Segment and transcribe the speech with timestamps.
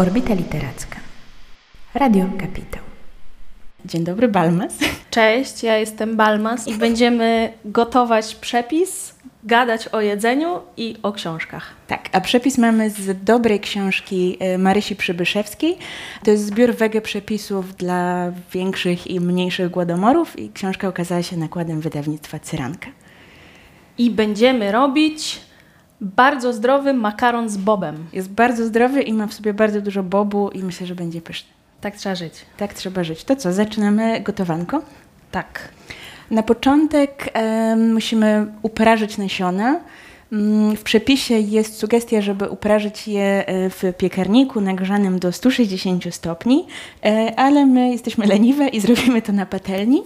[0.00, 0.96] Orbita Literacka.
[1.94, 2.82] Radio Kapitał.
[3.84, 4.78] Dzień dobry, Balmas.
[5.10, 11.74] Cześć, ja jestem Balmas i będziemy gotować przepis, gadać o jedzeniu i o książkach.
[11.86, 15.78] Tak, a przepis mamy z dobrej książki e, Marysi Przybyszewskiej.
[16.24, 21.80] To jest zbiór wege przepisów dla większych i mniejszych głodomorów i książka okazała się nakładem
[21.80, 22.88] wydawnictwa Cyranka.
[23.98, 25.49] I będziemy robić
[26.00, 28.06] bardzo zdrowy makaron z bobem.
[28.12, 31.50] Jest bardzo zdrowy i ma w sobie bardzo dużo bobu i myślę, że będzie pyszny.
[31.80, 32.34] Tak trzeba żyć.
[32.56, 33.24] Tak trzeba żyć.
[33.24, 34.82] To co, zaczynamy gotowanko?
[35.30, 35.68] Tak.
[36.30, 37.32] Na początek
[37.76, 39.80] musimy uprażyć nasiona.
[40.32, 46.66] Mm, w przepisie jest sugestia, żeby uprażyć je e, w piekarniku nagrzanym do 160 stopni,
[47.04, 50.02] e, ale my jesteśmy leniwe i zrobimy to na patelni.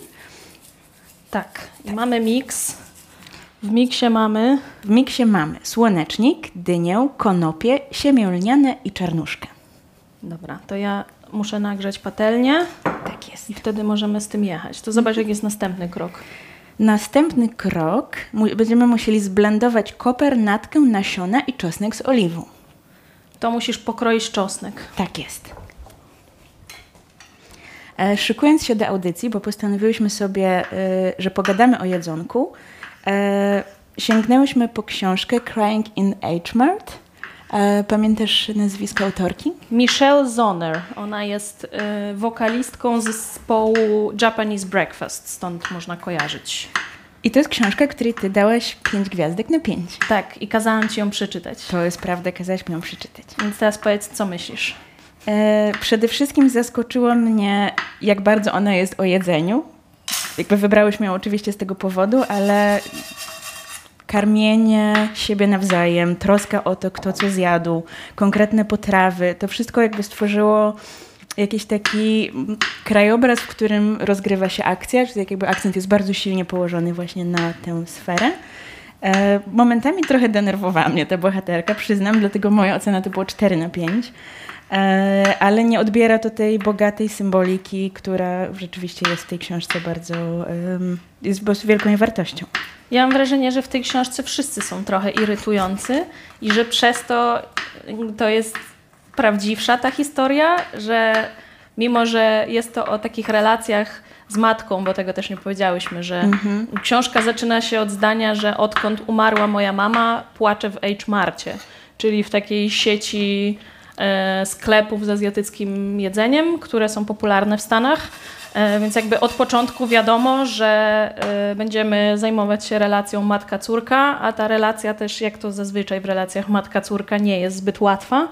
[1.30, 1.68] Tak.
[1.84, 1.94] Tak.
[1.94, 2.83] mamy miks.
[3.64, 4.58] W miksie mamy...
[4.84, 9.48] W miksie mamy słonecznik, dynię, konopie, siemię lniane i czarnuszkę.
[10.22, 12.66] Dobra, to ja muszę nagrzać patelnię.
[12.82, 13.50] Tak jest.
[13.50, 14.80] I wtedy możemy z tym jechać.
[14.80, 16.12] To zobacz, jak jest następny krok.
[16.78, 18.16] Następny krok,
[18.56, 22.44] będziemy musieli zblendować koper, natkę, nasiona i czosnek z oliwą.
[23.40, 24.74] To musisz pokroić czosnek.
[24.96, 25.54] Tak jest.
[27.98, 32.52] E, szykując się do audycji, bo postanowiłyśmy sobie, e, że pogadamy o jedzonku,
[33.98, 37.04] sięgnęłyśmy po książkę Crying in H-Mart
[37.54, 39.52] E, pamiętasz nazwisko autorki?
[39.70, 40.80] Michelle Zoner.
[40.96, 46.68] Ona jest y, wokalistką zespołu Japanese Breakfast, stąd można kojarzyć.
[47.24, 49.90] I to jest książka, której ty dałaś pięć gwiazdek na pięć.
[50.08, 51.66] Tak, i kazałam ci ją przeczytać.
[51.66, 53.24] To jest prawda, kazałaś mi ją przeczytać.
[53.42, 54.74] Więc teraz powiedz, co myślisz?
[55.28, 59.64] E, przede wszystkim zaskoczyło mnie, jak bardzo ona jest o jedzeniu.
[60.38, 62.80] Jakby wybrałyśmy ją oczywiście z tego powodu, ale
[64.06, 67.82] karmienie siebie nawzajem, troska o to, kto co zjadł,
[68.14, 70.76] konkretne potrawy, to wszystko jakby stworzyło
[71.36, 72.30] jakiś taki
[72.84, 77.52] krajobraz, w którym rozgrywa się akcja, czyli jakby akcent jest bardzo silnie położony właśnie na
[77.64, 78.30] tę sferę.
[79.02, 83.68] E, momentami trochę denerwowała mnie ta bohaterka, przyznam, dlatego moja ocena to było 4 na
[83.68, 84.12] 5.
[84.72, 90.14] E, ale nie odbiera to tej bogatej symboliki, która rzeczywiście jest w tej książce bardzo,
[91.22, 92.46] jest po prostu wielką wartością.
[92.90, 96.04] Ja mam wrażenie, że w tej książce wszyscy są trochę irytujący
[96.42, 97.42] i że przez to
[98.16, 98.58] to jest
[99.16, 101.28] prawdziwsza ta historia, że
[101.78, 106.20] mimo, że jest to o takich relacjach z matką, bo tego też nie powiedziałyśmy, że
[106.20, 106.66] mhm.
[106.82, 111.56] książka zaczyna się od zdania, że odkąd umarła moja mama, płaczę w H-Marcie,
[111.98, 113.58] czyli w takiej sieci
[114.44, 118.08] sklepów z azjatyckim jedzeniem, które są popularne w Stanach.
[118.54, 120.66] E, więc jakby od początku wiadomo, że
[121.16, 126.48] e, będziemy zajmować się relacją matka-córka, a ta relacja też, jak to zazwyczaj w relacjach
[126.48, 128.28] matka-córka, nie jest zbyt łatwa.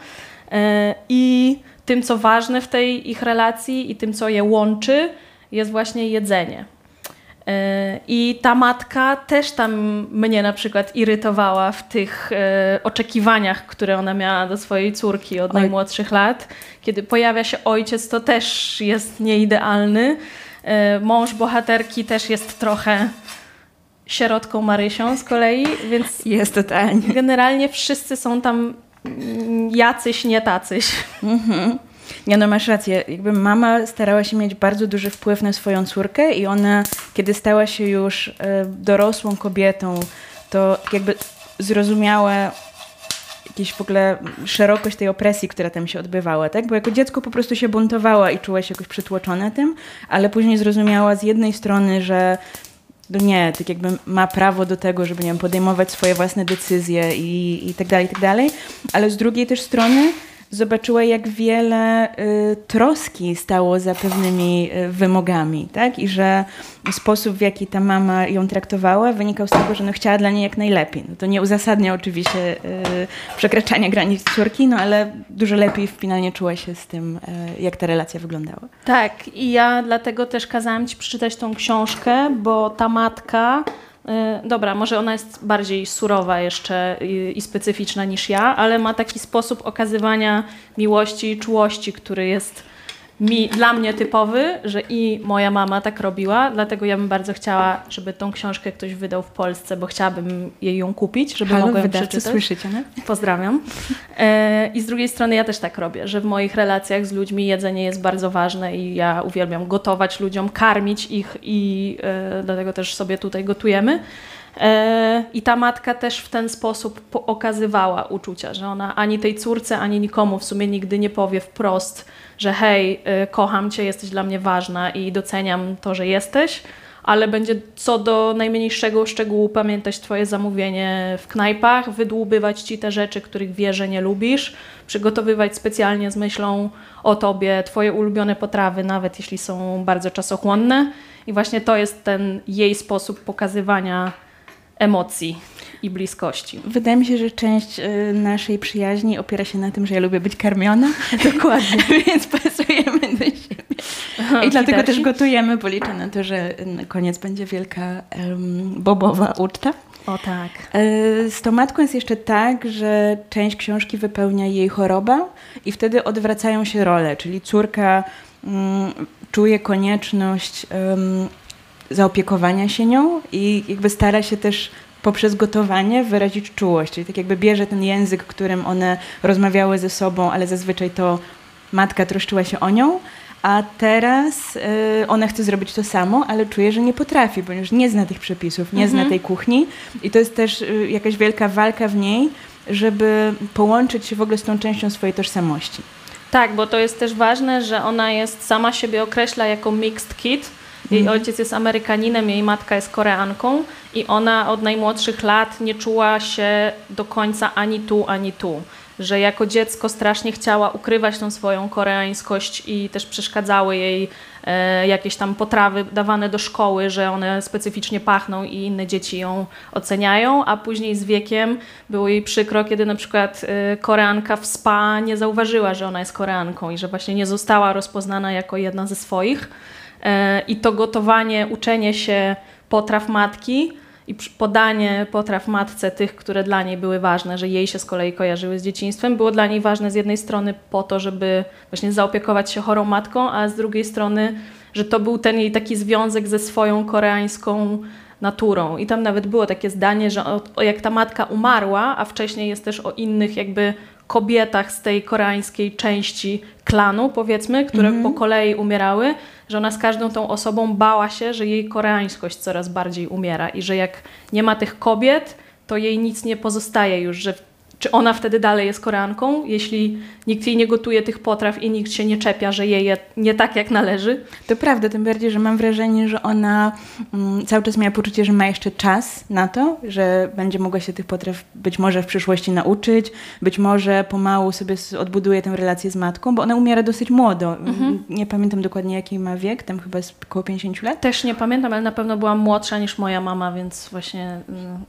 [0.53, 5.09] E, I tym, co ważne w tej ich relacji i tym, co je łączy,
[5.53, 6.65] jest właśnie jedzenie.
[8.09, 9.73] I ta matka też tam
[10.11, 15.55] mnie na przykład irytowała w tych e, oczekiwaniach, które ona miała do swojej córki od
[15.55, 15.61] Oj.
[15.61, 16.49] najmłodszych lat.
[16.83, 20.17] Kiedy pojawia się ojciec, to też jest nieidealny.
[20.63, 23.09] E, mąż bohaterki też jest trochę
[24.07, 27.15] sierotką Marysią z kolei, więc jest totalnie.
[27.15, 28.75] Generalnie wszyscy są tam
[29.71, 30.87] jacyś, nie tacyś.
[31.23, 31.79] Mhm.
[32.27, 33.05] Nie, no masz rację.
[33.09, 36.83] Jakby mama starała się mieć bardzo duży wpływ na swoją córkę i ona,
[37.15, 38.33] kiedy stała się już y,
[38.67, 40.01] dorosłą kobietą,
[40.51, 41.15] to jakby
[41.59, 42.53] zrozumiała
[43.47, 46.67] jakieś w ogóle szerokość tej opresji, która tam się odbywała, tak?
[46.67, 49.75] Bo jako dziecko po prostu się buntowała i czuła się jakoś przytłoczona tym,
[50.09, 52.39] ale później zrozumiała z jednej strony, że
[53.11, 57.17] no nie, tak jakby ma prawo do tego, żeby nie wiem, podejmować swoje własne decyzje
[57.17, 58.51] i, i tak dalej, i tak dalej,
[58.93, 60.13] ale z drugiej też strony
[60.53, 65.99] zobaczyła, jak wiele y, troski stało za pewnymi y, wymogami, tak?
[65.99, 66.45] I że
[66.93, 70.43] sposób, w jaki ta mama ją traktowała, wynikał z tego, że no, chciała dla niej
[70.43, 71.05] jak najlepiej.
[71.09, 76.57] No, to nie uzasadnia oczywiście y, przekraczania granic córki, no ale dużo lepiej finalnie czuła
[76.57, 77.21] się z tym,
[77.61, 78.69] jak ta relacja wyglądała.
[78.85, 83.65] Tak, i ja dlatego też kazałam ci przeczytać tą książkę, bo ta matka
[84.45, 89.19] dobra, może ona jest bardziej surowa jeszcze i, i, specyficzna niż ja, ale ma taki
[89.19, 90.45] sposób okazywania
[90.79, 92.63] miłości i czułości, który jest
[93.23, 97.83] mi, dla mnie typowy, że i moja mama tak robiła, dlatego ja bym bardzo chciała,
[97.89, 101.81] żeby tą książkę ktoś wydał w Polsce, bo chciałabym jej ją kupić, żeby Halo, mogła
[101.81, 102.23] ją przeczytać.
[102.33, 102.85] słyszycie, nie?
[103.07, 103.61] Pozdrawiam.
[104.19, 107.47] E, I z drugiej strony ja też tak robię, że w moich relacjach z ludźmi
[107.47, 112.95] jedzenie jest bardzo ważne i ja uwielbiam gotować ludziom, karmić ich i e, dlatego też
[112.95, 114.01] sobie tutaj gotujemy.
[114.61, 119.79] E, I ta matka też w ten sposób okazywała uczucia, że ona ani tej córce,
[119.79, 122.09] ani nikomu w sumie nigdy nie powie wprost,
[122.43, 126.63] że hej, e, kocham cię, jesteś dla mnie ważna i doceniam to, że jesteś,
[127.03, 133.21] ale będzie co do najmniejszego szczegółu pamiętać Twoje zamówienie w knajpach, wydłubywać Ci te rzeczy,
[133.21, 134.57] których wie, że nie lubisz,
[134.87, 136.71] przygotowywać specjalnie z myślą
[137.03, 140.93] o Tobie Twoje ulubione potrawy, nawet jeśli są bardzo czasochłonne.
[141.27, 144.13] I właśnie to jest ten jej sposób pokazywania
[144.79, 145.39] emocji
[145.83, 146.61] i bliskości.
[146.65, 150.21] Wydaje mi się, że część y, naszej przyjaźni opiera się na tym, że ja lubię
[150.21, 150.89] być karmiona.
[151.33, 151.79] Dokładnie.
[152.07, 153.63] Więc pasujemy do siebie.
[154.47, 159.33] I dlatego też gotujemy, bo liczę na to, że na koniec będzie wielka um, bobowa
[159.39, 159.73] uczta.
[160.07, 160.51] O tak.
[160.73, 165.29] E, z tą matką jest jeszcze tak, że część książki wypełnia jej choroba
[165.67, 168.05] i wtedy odwracają się role, czyli córka
[168.45, 168.93] um,
[169.33, 171.29] czuje konieczność um,
[171.91, 174.71] zaopiekowania się nią i jakby stara się też
[175.03, 180.31] poprzez gotowanie wyrazić czułość, czyli tak jakby bierze ten język, którym one rozmawiały ze sobą,
[180.31, 181.19] ale zazwyczaj to
[181.73, 183.01] matka troszczyła się o nią,
[183.43, 184.61] a teraz y,
[185.09, 188.73] ona chce zrobić to samo, ale czuje, że nie potrafi, ponieważ nie zna tych przepisów,
[188.73, 189.01] nie mhm.
[189.01, 189.67] zna tej kuchni
[190.03, 192.29] i to jest też y, jakaś wielka walka w niej,
[192.71, 195.83] żeby połączyć się w ogóle z tą częścią swojej tożsamości.
[196.31, 200.51] Tak, bo to jest też ważne, że ona jest sama siebie określa jako mixed kid,
[200.91, 201.21] jej mhm.
[201.21, 203.65] ojciec jest Amerykaninem, jej matka jest Koreanką
[203.95, 208.63] i ona od najmłodszych lat nie czuła się do końca ani tu, ani tu.
[208.99, 214.09] Że jako dziecko strasznie chciała ukrywać tą swoją koreańskość i też przeszkadzały jej
[214.45, 219.47] e, jakieś tam potrawy dawane do szkoły, że one specyficznie pachną i inne dzieci ją
[219.73, 221.59] oceniają, a później z wiekiem
[221.91, 226.13] było jej przykro, kiedy na przykład e, Koreanka w spa nie zauważyła, że ona jest
[226.13, 229.49] Koreanką i że właśnie nie została rozpoznana jako jedna ze swoich.
[230.03, 232.37] E, i to gotowanie, uczenie się
[232.69, 233.73] potraw matki
[234.09, 238.13] i podanie potraw matce tych, które dla niej były ważne, że jej się z kolei
[238.13, 242.53] kojarzyły z dzieciństwem, było dla niej ważne z jednej strony po to, żeby właśnie zaopiekować
[242.53, 244.35] się chorą matką, a z drugiej strony,
[244.75, 247.79] że to był ten jej taki związek ze swoją koreańską
[248.21, 248.77] naturą.
[248.77, 250.25] I tam nawet było takie zdanie, że
[250.57, 253.75] o jak ta matka umarła, a wcześniej jest też o innych jakby
[254.07, 258.03] kobietach z tej koreańskiej części klanu, powiedzmy, które mm -hmm.
[258.03, 259.15] po kolei umierały,
[259.49, 263.63] że ona z każdą tą osobą bała się, że jej koreańskość coraz bardziej umiera i
[263.63, 264.03] że jak
[264.33, 265.37] nie ma tych kobiet,
[265.67, 267.35] to jej nic nie pozostaje już, że
[267.83, 271.93] czy ona wtedy dalej jest Koreanką, jeśli nikt jej nie gotuje tych potraw i nikt
[271.93, 274.25] się nie czepia, że je je nie tak jak należy?
[274.47, 276.73] To prawda, tym bardziej, że mam wrażenie, że ona
[277.15, 280.93] mm, cały czas miała poczucie, że ma jeszcze czas na to, że będzie mogła się
[280.93, 283.13] tych potraw być może w przyszłości nauczyć,
[283.43, 287.57] być może pomału sobie odbuduje tę relację z matką, bo ona umiera dosyć młodo.
[287.57, 288.05] Mhm.
[288.11, 291.01] Nie pamiętam dokładnie jaki ma wiek, tam chyba jest około 50 lat.
[291.01, 294.41] Też nie pamiętam, ale na pewno była młodsza niż moja mama, więc właśnie...
[294.49, 294.85] Mm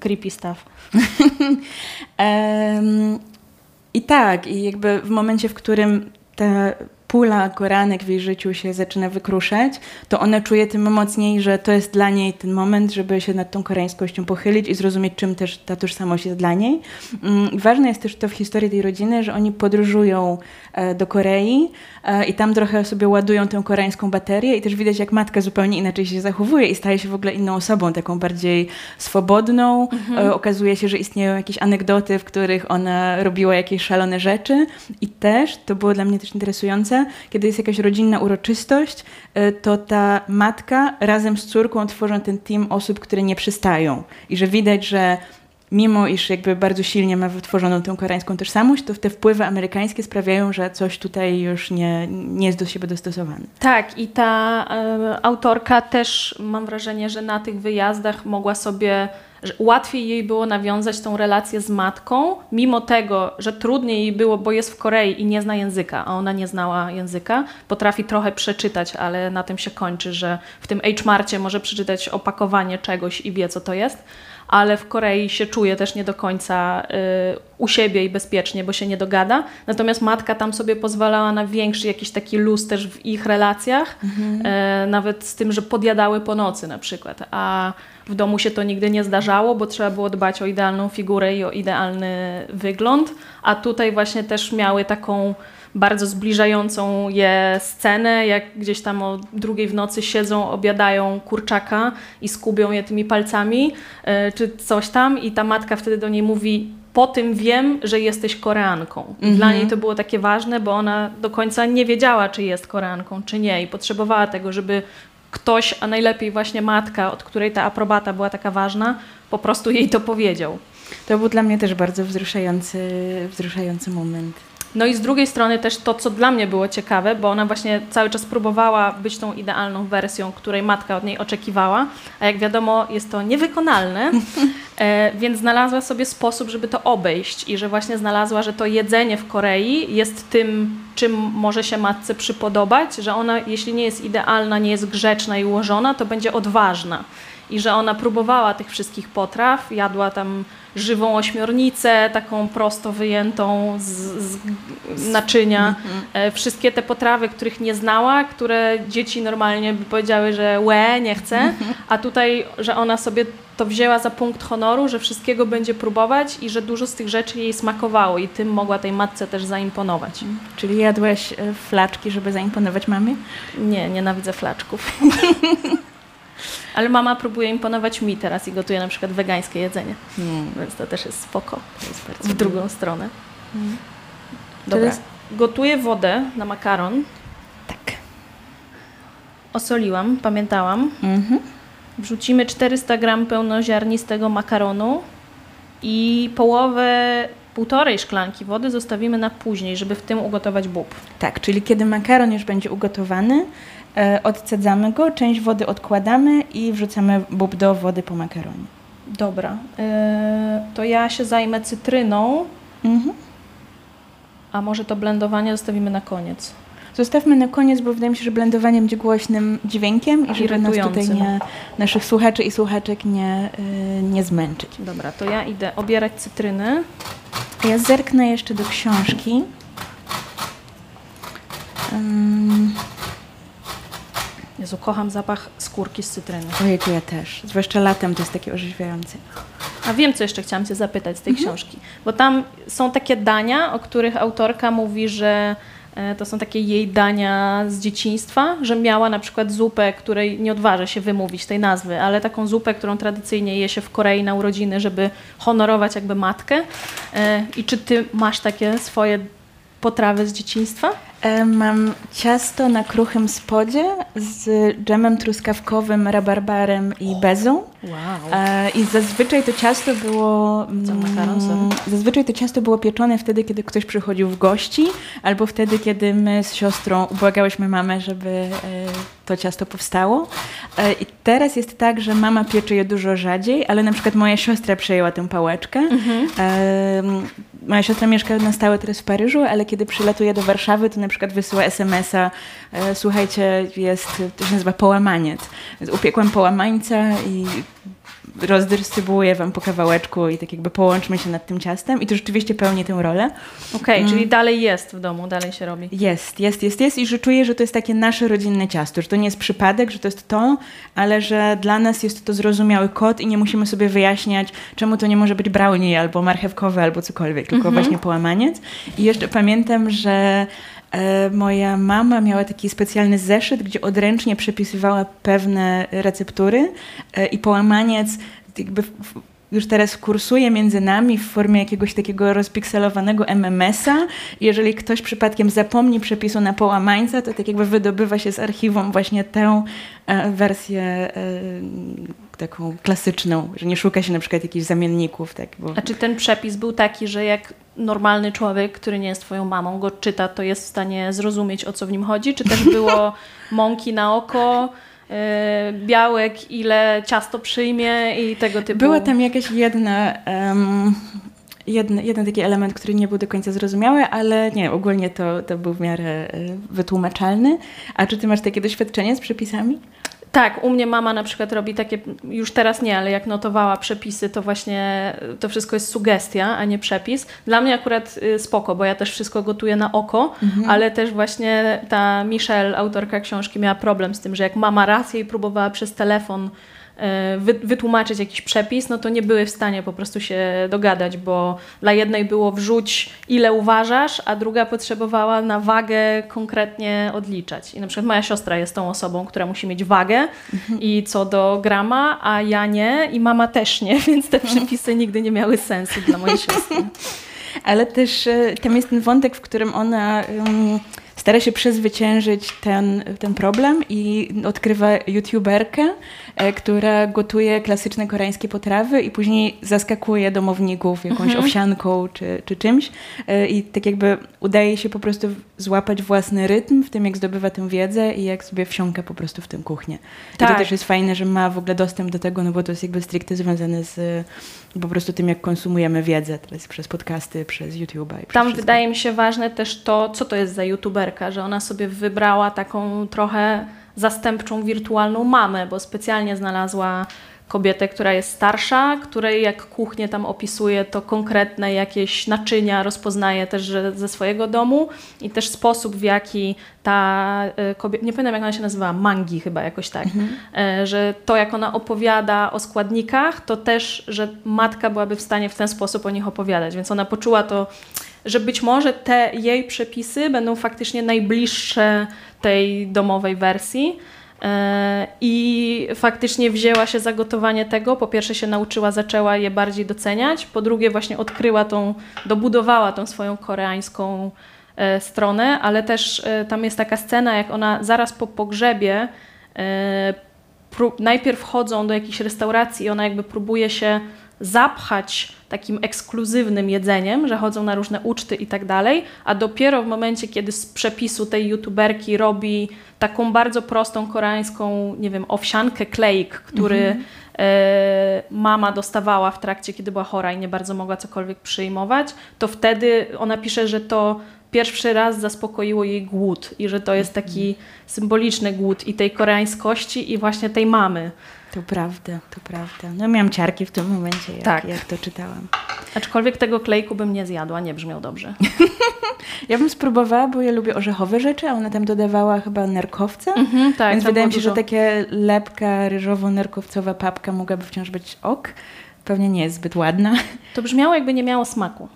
[0.00, 0.64] creepy stuff.
[2.18, 3.18] um,
[3.94, 6.74] I tak, i jakby w momencie, w którym ta
[7.08, 9.72] pula koranek w jej życiu się zaczyna wykruszać,
[10.08, 13.50] to ona czuje tym mocniej, że to jest dla niej ten moment, żeby się nad
[13.50, 16.80] tą koreańskością pochylić i zrozumieć, czym też ta tożsamość jest dla niej.
[17.22, 20.38] Mm, ważne jest też to w historii tej rodziny, że oni podróżują
[20.72, 21.68] e, do Korei
[22.04, 25.78] e, i tam trochę sobie ładują tę koreańską baterię i też widać, jak matka zupełnie
[25.78, 28.68] inaczej się zachowuje i staje się w ogóle inną osobą, taką bardziej
[28.98, 29.88] swobodną.
[29.92, 30.26] Mhm.
[30.26, 34.66] E, okazuje się, że istnieją jakieś anegdoty, w których ona robiła jakieś szalone rzeczy
[35.00, 36.97] i też, to było dla mnie też interesujące,
[37.30, 42.66] kiedy jest jakaś rodzinna uroczystość, e, to ta matka razem z córką tworzą ten team
[42.70, 44.02] osób, które nie przystają.
[44.30, 45.18] I że widać, że
[45.72, 50.52] mimo iż jakby bardzo silnie ma wytworzoną tę koreańską tożsamość, to te wpływy amerykańskie sprawiają,
[50.52, 53.44] że coś tutaj już nie, nie jest do siebie dostosowane.
[53.58, 54.64] Tak, i ta
[55.16, 59.08] y, autorka też mam wrażenie, że na tych wyjazdach mogła sobie
[59.58, 64.52] łatwiej jej było nawiązać tą relację z matką, mimo tego, że trudniej jej było, bo
[64.52, 67.44] jest w Korei i nie zna języka, a ona nie znała języka.
[67.68, 72.78] Potrafi trochę przeczytać, ale na tym się kończy, że w tym H-Marcie może przeczytać opakowanie
[72.78, 74.04] czegoś i wie, co to jest
[74.48, 76.82] ale w Korei się czuje też nie do końca
[77.34, 79.44] y, u siebie i bezpiecznie, bo się nie dogada.
[79.66, 84.46] Natomiast matka tam sobie pozwalała na większy jakiś taki luz też w ich relacjach, mhm.
[84.86, 87.72] y, nawet z tym, że podjadały po nocy na przykład, a
[88.08, 91.44] w domu się to nigdy nie zdarzało, bo trzeba było dbać o idealną figurę i
[91.44, 95.34] o idealny wygląd, a tutaj właśnie też miały taką
[95.74, 102.28] bardzo zbliżającą je scenę, jak gdzieś tam o drugiej w nocy siedzą, obiadają kurczaka i
[102.28, 103.72] skubią je tymi palcami,
[104.04, 108.00] e, czy coś tam i ta matka wtedy do niej mówi po tym wiem, że
[108.00, 109.14] jesteś Koreanką.
[109.20, 109.56] I Dla mhm.
[109.56, 113.38] niej to było takie ważne, bo ona do końca nie wiedziała, czy jest Koreanką, czy
[113.38, 114.82] nie i potrzebowała tego, żeby
[115.30, 118.98] ktoś, a najlepiej właśnie matka, od której ta aprobata była taka ważna,
[119.30, 120.58] po prostu jej to powiedział.
[121.06, 122.78] To był dla mnie też bardzo wzruszający,
[123.30, 124.36] wzruszający moment.
[124.74, 127.80] No i z drugiej strony też to, co dla mnie było ciekawe, bo ona właśnie
[127.90, 131.86] cały czas próbowała być tą idealną wersją, której matka od niej oczekiwała,
[132.20, 134.10] a jak wiadomo jest to niewykonalne,
[134.78, 139.16] e, więc znalazła sobie sposób, żeby to obejść i że właśnie znalazła, że to jedzenie
[139.16, 144.58] w Korei jest tym, czym może się matce przypodobać, że ona jeśli nie jest idealna,
[144.58, 147.04] nie jest grzeczna i ułożona, to będzie odważna
[147.50, 150.44] i że ona próbowała tych wszystkich potraw, jadła tam
[150.76, 153.88] żywą ośmiornicę, taką prosto wyjętą z,
[154.96, 155.68] z naczynia.
[155.68, 156.32] Mhm.
[156.32, 161.38] Wszystkie te potrawy, których nie znała, które dzieci normalnie by powiedziały, że łe, nie chcę,
[161.38, 161.74] mhm.
[161.88, 163.26] a tutaj, że ona sobie
[163.56, 167.38] to wzięła za punkt honoru, że wszystkiego będzie próbować i że dużo z tych rzeczy
[167.38, 170.22] jej smakowało i tym mogła tej matce też zaimponować.
[170.22, 170.38] Mhm.
[170.56, 173.16] Czyli jadłaś e, flaczki, żeby zaimponować mamie?
[173.58, 174.92] Nie, nienawidzę flaczków.
[176.74, 179.94] Ale mama próbuje imponować mi teraz i gotuje na przykład wegańskie jedzenie.
[180.16, 180.50] Hmm.
[180.56, 181.60] Więc to też jest spoko.
[181.88, 183.08] Jest w drugą stronę.
[183.52, 183.76] Hmm.
[184.66, 184.86] Dobra.
[184.86, 185.02] Jest...
[185.30, 187.04] Gotuję wodę na makaron.
[187.66, 187.96] Tak.
[189.52, 190.90] Osoliłam, pamiętałam.
[191.02, 191.40] Mhm.
[191.98, 195.02] Wrzucimy 400 gram pełnoziarnistego makaronu
[195.82, 200.94] i połowę półtorej szklanki wody zostawimy na później, żeby w tym ugotować bób.
[201.18, 203.46] Tak, czyli kiedy makaron już będzie ugotowany,
[204.22, 208.64] odcedzamy go, część wody odkładamy i wrzucamy bób do wody po makaronie.
[209.06, 212.44] Dobra, e, to ja się zajmę cytryną,
[212.84, 213.16] mhm.
[214.52, 216.52] a może to blendowanie zostawimy na koniec.
[216.94, 220.76] Zostawmy na koniec, bo wydaje mi się, że blendowanie będzie głośnym dźwiękiem i żeby nas
[220.76, 221.38] tutaj nie,
[221.78, 223.50] naszych słuchaczy i słuchaczek nie,
[223.96, 224.70] yy, nie zmęczyć.
[224.78, 226.84] Dobra, to ja idę obierać cytryny.
[227.64, 229.44] Ja zerknę jeszcze do książki.
[234.58, 236.46] Jezu, kocham zapach skórki z cytryny.
[236.62, 237.42] Ojejku, ja też.
[237.44, 239.18] Zwłaszcza latem to jest takie orzeźwiające.
[239.86, 241.46] A wiem, co jeszcze chciałam Cię zapytać z tej mhm.
[241.46, 241.78] książki.
[242.04, 245.56] Bo tam są takie dania, o których autorka mówi, że
[245.94, 250.52] e, to są takie jej dania z dzieciństwa, że miała na przykład zupę, której nie
[250.52, 254.34] odważa się wymówić tej nazwy, ale taką zupę, którą tradycyjnie je się w Korei na
[254.34, 256.62] urodziny, żeby honorować jakby matkę.
[257.14, 259.18] E, I czy ty masz takie swoje
[259.80, 260.90] potrawy z dzieciństwa?
[261.22, 263.84] E, mam ciasto na kruchym spodzie
[264.16, 267.54] z dżemem truskawkowym, rabarbarem i bezą.
[267.82, 267.92] Wow.
[268.32, 270.66] E, I zazwyczaj to ciasto było.
[270.86, 274.86] Co, makaron, mm, zazwyczaj to ciasto było pieczone wtedy, kiedy ktoś przychodził w gości,
[275.22, 278.50] albo wtedy, kiedy my z siostrą ubłagałyśmy mamę, żeby e,
[279.28, 280.28] to ciasto powstało.
[281.00, 284.76] I teraz jest tak, że mama piecze je dużo rzadziej, ale na przykład moja siostra
[284.76, 285.80] przejęła tę pałeczkę.
[285.80, 286.28] Mhm.
[287.66, 291.08] Moja siostra mieszka na stałe teraz w Paryżu, ale kiedy przylatuje do Warszawy, to na
[291.08, 292.30] przykład wysyła SMS-a,
[292.72, 295.40] e, słuchajcie, jest, to się nazywa połamaniec.
[295.92, 297.46] Upiekłam połamańca i
[298.42, 302.54] rozdystrybuuję wam po kawałeczku i tak jakby połączmy się nad tym ciastem i to rzeczywiście
[302.54, 303.30] pełni tę rolę.
[303.68, 304.10] Okej, okay, mm.
[304.10, 305.88] czyli dalej jest w domu, dalej się robi.
[305.92, 309.08] Jest, jest, jest, jest i że czuję, że to jest takie nasze rodzinne ciasto, że
[309.08, 310.56] to nie jest przypadek, że to jest to,
[310.94, 315.06] ale że dla nas jest to zrozumiały kod i nie musimy sobie wyjaśniać, czemu to
[315.06, 317.82] nie może być brownie albo marchewkowe albo cokolwiek, tylko mm -hmm.
[317.82, 318.60] właśnie połamaniec.
[318.98, 320.46] I jeszcze pamiętam, że
[321.32, 326.72] moja mama miała taki specjalny zeszyt, gdzie odręcznie przepisywała pewne receptury
[327.14, 328.08] e, i połamaniec
[328.58, 328.82] jakby
[329.52, 334.06] już teraz kursuje między nami w formie jakiegoś takiego rozpikselowanego MMS-a.
[334.40, 339.24] Jeżeli ktoś przypadkiem zapomni przepisu na połamańca, to tak jakby wydobywa się z archiwum właśnie
[339.24, 339.64] tę
[340.06, 341.12] e, wersję
[342.38, 345.34] taką klasyczną, że nie szuka się na przykład jakichś zamienników.
[345.34, 345.72] Tak, bo...
[345.76, 349.78] A czy ten przepis był taki, że jak normalny człowiek, który nie jest twoją mamą,
[349.78, 352.34] go czyta, to jest w stanie zrozumieć, o co w nim chodzi?
[352.34, 353.12] Czy też było
[353.52, 354.68] mąki na oko,
[355.10, 355.16] yy,
[355.72, 358.78] białek, ile ciasto przyjmie i tego typu?
[358.78, 360.14] Była tam jakaś jedna...
[360.26, 360.94] Um,
[361.68, 365.58] jeden, jeden taki element, który nie był do końca zrozumiały, ale nie, ogólnie to, to
[365.58, 366.30] był w miarę e,
[366.70, 367.58] wytłumaczalny.
[367.94, 369.78] A czy ty masz takie doświadczenie z przepisami?
[370.32, 374.30] Tak, u mnie mama na przykład robi takie, już teraz nie, ale jak notowała przepisy,
[374.30, 377.26] to właśnie to wszystko jest sugestia, a nie przepis.
[377.46, 380.70] Dla mnie akurat y, spoko, bo ja też wszystko gotuję na oko, mhm.
[380.70, 385.14] ale też właśnie ta Michelle, autorka książki, miała problem z tym, że jak mama raz
[385.14, 386.50] jej próbowała przez telefon
[387.62, 390.38] wytłumaczyć jakiś przepis, no to nie były w stanie po prostu się
[390.70, 397.74] dogadać, bo dla jednej było wrzuć ile uważasz, a druga potrzebowała na wagę konkretnie odliczać.
[397.74, 400.80] I na przykład moja siostra jest tą osobą, która musi mieć wagę mhm.
[400.80, 405.22] i co do grama, a ja nie i mama też nie, więc te przepisy nigdy
[405.22, 406.76] nie miały sensu dla mojej siostry.
[407.64, 410.80] Ale też e, tam jest ten wątek, w którym ona um,
[411.18, 415.94] stara się przezwyciężyć ten, ten problem i odkrywa youtuberkę,
[416.36, 421.44] e, która gotuje klasyczne koreańskie potrawy i później zaskakuje domowników jakąś mhm.
[421.44, 422.90] owsianką czy, czy czymś
[423.26, 427.50] e, i tak jakby udaje się po prostu złapać własny rytm w tym, jak zdobywa
[427.50, 429.98] tę wiedzę i jak sobie wsiąka po prostu w tę kuchnię.
[430.36, 430.50] Tak.
[430.50, 432.72] I to też jest fajne, że ma w ogóle dostęp do tego, no bo to
[432.72, 434.26] jest jakby stricte związane z
[434.80, 438.26] po prostu tym, jak konsumujemy wiedzę teraz przez podcasty, przez YouTube'a.
[438.32, 438.62] Tam wszystko.
[438.62, 440.62] wydaje mi się ważne też to, co to jest za
[441.08, 447.06] youtuberka, że ona sobie wybrała taką trochę zastępczą wirtualną mamę, bo specjalnie znalazła
[447.48, 453.72] kobietę, która jest starsza, której jak kuchnię tam opisuje, to konkretne jakieś naczynia rozpoznaje też
[453.94, 454.88] ze swojego domu
[455.20, 459.40] i też sposób, w jaki ta e, kobieta, nie pamiętam jak ona się nazywa, Mangi
[459.40, 460.28] chyba jakoś tak, mhm.
[460.56, 465.48] E, że to jak ona opowiada o składnikach, to też, że matka byłaby w stanie
[465.48, 467.66] w ten sposób o nich opowiadać, więc ona poczuła to,
[468.24, 472.06] że być może te jej przepisy będą faktycznie najbliższe
[472.40, 473.98] tej domowej wersji,
[475.20, 477.96] I faktycznie wzięła się za gotowanie tego.
[477.96, 480.46] Po pierwsze się nauczyła, zaczęła je bardziej doceniać.
[480.46, 481.94] Po drugie właśnie odkryła tą,
[482.26, 484.30] dobudowała tą swoją koreańską
[484.76, 489.08] e, stronę, ale też e, tam jest taka scena, jak ona zaraz po pogrzebie
[490.98, 494.00] najpierw wchodzą do jakiejś restauracji i ona jakby próbuje się
[494.40, 499.86] zapchać takim ekskluzywnym jedzeniem, że chodzą na różne uczty i tak dalej, a dopiero w
[499.86, 502.68] momencie, kiedy z przepisu tej youtuberki robi
[502.98, 507.04] taką bardzo prostą koreańską, nie wiem, owsiankę klejk, który mhm.
[507.38, 512.48] e, mama dostawała w trakcie, kiedy była chora i nie bardzo mogła cokolwiek przyjmować, to
[512.48, 517.48] wtedy ona pisze, że to pierwszy raz zaspokoiło jej głód i że to jest taki
[517.48, 517.66] mhm.
[517.86, 521.10] symboliczny głód i tej koreańskości i właśnie tej mamy.
[521.58, 522.88] To prawda, to prawda.
[522.96, 524.64] No miałam ciarki w tym momencie, jak, tak.
[524.64, 525.48] jak to czytałam.
[525.94, 528.34] Aczkolwiek tego klejku bym nie zjadła, nie brzmiał dobrze.
[529.48, 533.32] ja bym spróbowała, bo ja lubię orzechowe rzeczy, a ona tam dodawała chyba nerkowce.
[533.34, 534.50] Mhm, tak, Więc wydaje mi się, dużo.
[534.50, 538.54] że takie lepka ryżowo-nerkowcowa papka mogłaby wciąż być ok.
[539.04, 540.14] Pewnie nie jest zbyt ładna.
[540.54, 541.88] To brzmiało jakby nie miało smaku.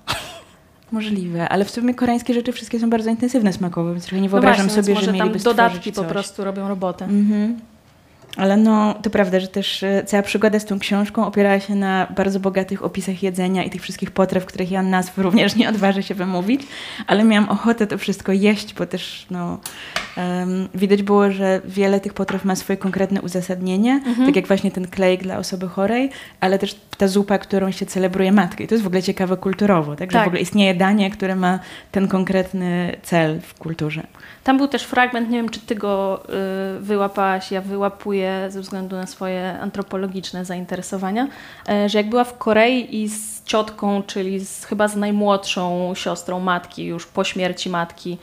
[0.93, 4.31] Możliwe, ale w sumie koreańskie rzeczy wszystkie są bardzo intensywne smakowo, więc trochę nie no
[4.31, 7.05] wyobrażam no właśnie, sobie, że mieliby dodatki po prostu robią robotę.
[7.05, 7.72] Mhm.
[8.37, 12.07] Ale no, to prawda, że też e, cała przygoda z tą książką opierała się na
[12.17, 16.15] bardzo bogatych opisach jedzenia i tych wszystkich potraw, których ja nazw również nie odważę się
[16.15, 16.63] wymówić,
[17.07, 19.59] ale miałam ochotę to wszystko jeść, bo też no,
[20.17, 24.27] um, widać było, że wiele tych potraw ma swoje konkretne uzasadnienie, mhm.
[24.27, 28.33] tak jak właśnie ten klejk dla osoby chorej, ale też ta zupa, którą się celebruje
[28.33, 28.65] matkę.
[28.65, 30.13] I to jest w ogóle ciekawe kulturowo, tak?
[30.13, 30.25] Że tak.
[30.25, 31.59] w ogóle istnieje danie, które ma
[31.91, 34.07] ten konkretny cel w kulturze.
[34.45, 36.23] Tam był też fragment, nie wiem czy ty go
[36.77, 41.29] y, wyłapałaś, ja wyłapuję ze względu na swoje antropologiczne zainteresowania,
[41.85, 46.41] y, że jak była w Korei i z ciotką, czyli z, chyba z najmłodszą siostrą
[46.41, 48.19] matki, już po śmierci matki,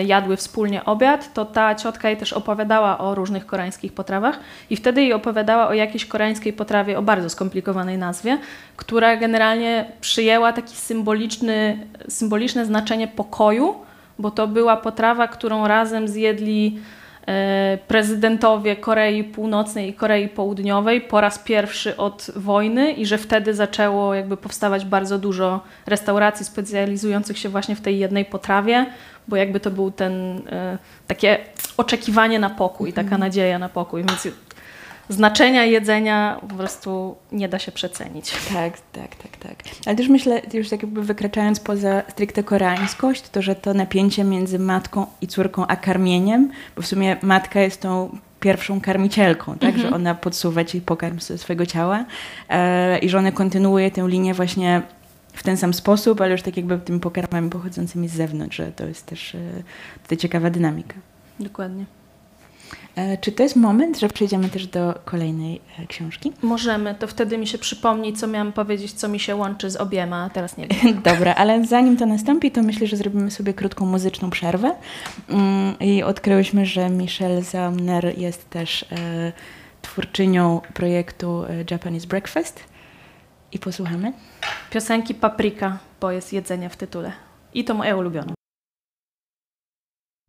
[0.00, 4.38] y, jadły wspólnie obiad, to ta ciotka jej też opowiadała o różnych koreańskich potrawach
[4.70, 8.38] i wtedy jej opowiadała o jakiejś koreańskiej potrawie o bardzo skomplikowanej nazwie,
[8.76, 13.87] która generalnie przyjęła taki symboliczny, symboliczne znaczenie pokoju,
[14.18, 16.80] bo to była potrawa, którą razem zjedli
[17.26, 23.54] e, prezydentowie Korei Północnej i Korei Południowej po raz pierwszy od wojny i że wtedy
[23.54, 28.86] zaczęło jakby powstawać bardzo dużo restauracji specjalizujących się właśnie w tej jednej potrawie,
[29.28, 31.38] bo jakby to był ten e, takie
[31.76, 33.20] oczekiwanie na pokój, taka mhm.
[33.20, 34.04] nadzieja na pokój.
[34.04, 34.28] Więc
[35.08, 38.30] znaczenia jedzenia po prostu nie da się przecenić.
[38.52, 39.56] Tak, tak, tak, tak.
[39.86, 44.58] Ale też myślę, już tak jakby wykraczając poza stricte koreańskość, to że to napięcie między
[44.58, 49.84] matką i córką a karmieniem, bo w sumie matka jest tą pierwszą karmicielką, tak, że
[49.84, 49.94] mhm.
[49.94, 52.04] ona podsuwa ci pokarm swojego ciała
[52.48, 54.82] e, i że ona kontynuuje tę linię właśnie
[55.32, 58.86] w ten sam sposób, ale już tak jakby tymi pokarmami pochodzącymi z zewnątrz, że to
[58.86, 59.36] jest też
[60.10, 60.94] e, ciekawa dynamika.
[61.40, 61.84] Dokładnie.
[62.98, 66.32] E, czy to jest moment, że przejdziemy też do kolejnej e, książki?
[66.42, 70.24] Możemy, to wtedy mi się przypomni, co miałam powiedzieć, co mi się łączy z obiema,
[70.24, 71.00] a teraz nie wiem.
[71.14, 74.74] Dobra, ale zanim to nastąpi, to myślę, że zrobimy sobie krótką muzyczną przerwę.
[75.28, 79.32] Mm, I odkryłyśmy, że Michelle Zamner jest też e,
[79.82, 82.60] twórczynią projektu Japanese Breakfast.
[83.52, 84.12] I posłuchamy.
[84.70, 87.12] Piosenki Paprika, bo jest jedzenie w tytule.
[87.54, 88.37] I to moje ulubione.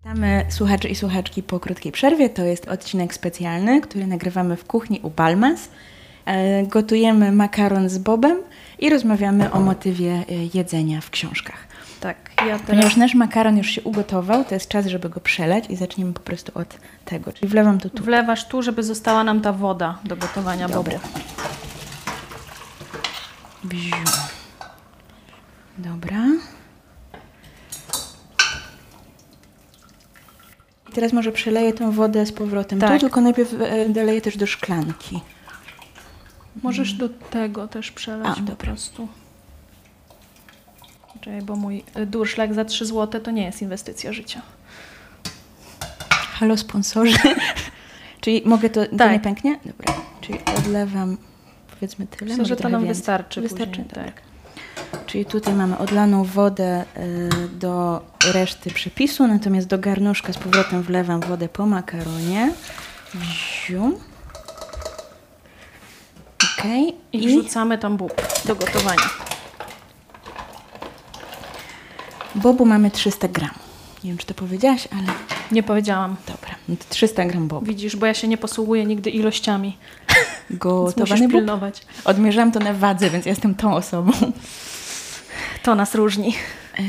[0.03, 2.29] Witamy słuchaczy i słuchaczki po krótkiej przerwie.
[2.29, 5.69] To jest odcinek specjalny, który nagrywamy w kuchni u Balmas.
[6.25, 8.37] E, gotujemy makaron z bobem
[8.79, 11.67] i rozmawiamy o motywie e, jedzenia w książkach.
[11.99, 12.61] Tak, ja teraz...
[12.61, 16.19] Ponieważ nasz makaron już się ugotował, to jest czas, żeby go przelać i zaczniemy po
[16.19, 17.33] prostu od tego.
[17.33, 18.03] Czyli wlewam to tu.
[18.03, 20.93] Wlewasz tu, żeby została nam ta woda do gotowania Dobra.
[20.93, 21.05] bobu.
[23.63, 23.95] Bziu.
[25.77, 26.23] Dobra.
[30.89, 32.93] Teraz może przeleję tą wodę z powrotem Tak.
[32.93, 35.19] tu, tylko najpierw e, doleję też do szklanki.
[36.63, 38.55] Możesz do tego też przelać A, po dobra.
[38.55, 39.07] prostu.
[41.21, 44.41] Czekaj, bo mój y, durszlak za 3 zł to nie jest inwestycja życia.
[46.09, 47.17] Halo sponsorzy.
[48.21, 49.11] Czyli mogę to, to Tak.
[49.11, 49.59] nie pęknie?
[49.65, 49.93] Dobra.
[50.21, 51.17] Czyli odlewam
[51.73, 52.31] powiedzmy tyle.
[52.31, 52.95] Myślę, że to nam więcej.
[52.95, 53.41] wystarczy.
[53.41, 53.83] Wystarczy?
[53.83, 54.21] Później, tak.
[55.09, 58.01] Czyli tutaj mamy odlaną wodę y, do
[58.33, 62.53] reszty przepisu, natomiast do garnuszka z powrotem wlewam wodę po makaronie.
[63.23, 63.95] Zium.
[66.59, 66.95] Okej.
[67.13, 68.13] I wrzucamy tam bób
[68.45, 69.09] do gotowania.
[72.35, 73.49] bobu mamy 300 gram.
[74.03, 75.07] Nie wiem, czy to powiedziałaś, ale
[75.51, 76.15] Nie powiedziałam.
[76.27, 76.55] dobra.
[76.69, 77.65] No to 300 gram bobu.
[77.65, 79.77] Widzisz, bo ja się nie posługuję nigdy ilościami.
[80.49, 81.31] Gotowany bób.
[81.31, 81.81] pilnować.
[82.05, 84.11] Odmierzałam to na wadze, więc jestem tą osobą.
[85.63, 86.35] To nas różni.
[86.79, 86.85] Eee,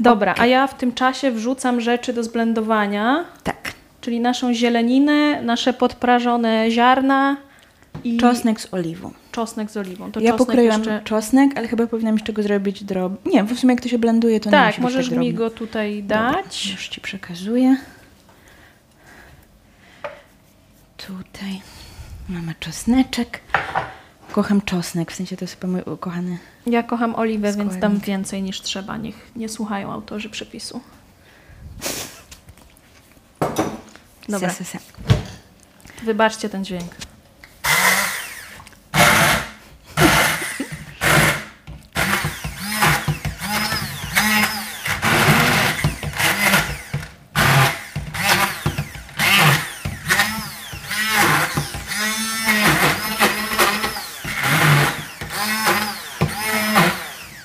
[0.00, 3.72] Dobra, a ja w tym czasie wrzucam rzeczy do zblendowania, tak.
[4.00, 7.36] czyli naszą zieleninę, nasze podprażone ziarna
[8.04, 9.12] i Czosnek z oliwą.
[9.32, 10.12] czosnek z oliwą.
[10.12, 11.00] To ja czosnek pokroiłam jeszcze...
[11.04, 13.32] czosnek, ale chyba powinnam jeszcze go zrobić drobny.
[13.32, 15.34] Nie, w sumie jak to się blenduje, to nie Tak, musi być możesz tak mi
[15.34, 16.66] go tutaj Dobra, dać.
[16.72, 17.76] już Ci przekazuję.
[20.96, 21.60] Tutaj
[22.28, 23.40] mamy czosneczek.
[24.32, 26.38] Kocham czosnek, w sensie to jest chyba mój ukochany.
[26.66, 28.96] Ja kocham oliwę, więc dam więcej niż trzeba.
[28.96, 30.80] Niech nie słuchają autorzy przepisu.
[34.28, 34.78] Dobra, Se, se, se.
[36.04, 36.90] wybaczcie ten dźwięk.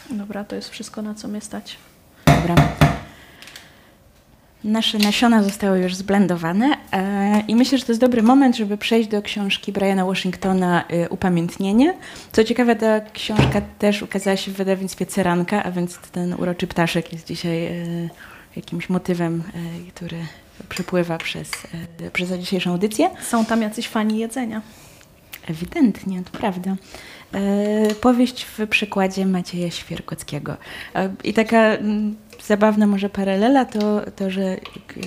[0.09, 1.77] Dobra, to jest wszystko, na co mnie stać.
[2.25, 2.55] Dobra.
[4.63, 9.09] Nasze nasiona zostały już zblendowane e, i myślę, że to jest dobry moment, żeby przejść
[9.09, 11.93] do książki Briana Washingtona y, Upamiętnienie.
[12.31, 17.13] Co ciekawe, ta książka też ukazała się w wydawnictwie Ceranka, a więc ten uroczy ptaszek
[17.13, 18.09] jest dzisiaj y,
[18.55, 19.43] jakimś motywem,
[19.87, 20.17] y, który
[20.69, 21.51] przepływa przez,
[22.13, 23.09] przez dzisiejszą audycję.
[23.29, 24.61] Są tam jacyś fani jedzenia.
[25.47, 26.75] Ewidentnie, to prawda.
[27.33, 30.57] E, powieść w przykładzie Macieja Świerkockiego.
[30.95, 34.57] E, I taka mm, zabawna może paralela to, to, że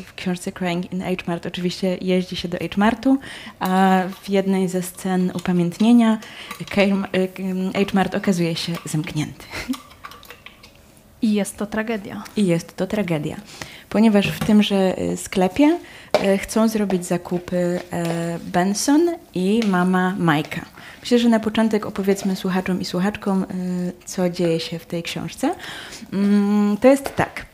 [0.06, 3.18] w książce Crying in H-Mart oczywiście jeździ się do H-Martu,
[3.60, 6.18] a w jednej ze scen upamiętnienia
[6.60, 6.82] e, k-
[7.74, 9.44] H-Mart okazuje się zamknięty.
[11.22, 12.22] I jest to tragedia.
[12.36, 13.36] I jest to tragedia,
[13.88, 15.78] ponieważ w tymże y, sklepie
[16.38, 17.80] chcą zrobić zakupy y,
[18.44, 20.60] Benson i mama Majka.
[21.00, 23.46] Myślę, że na początek opowiedzmy słuchaczom i słuchaczkom, y,
[24.04, 25.54] co dzieje się w tej książce.
[26.12, 27.46] Mm, To jest tak.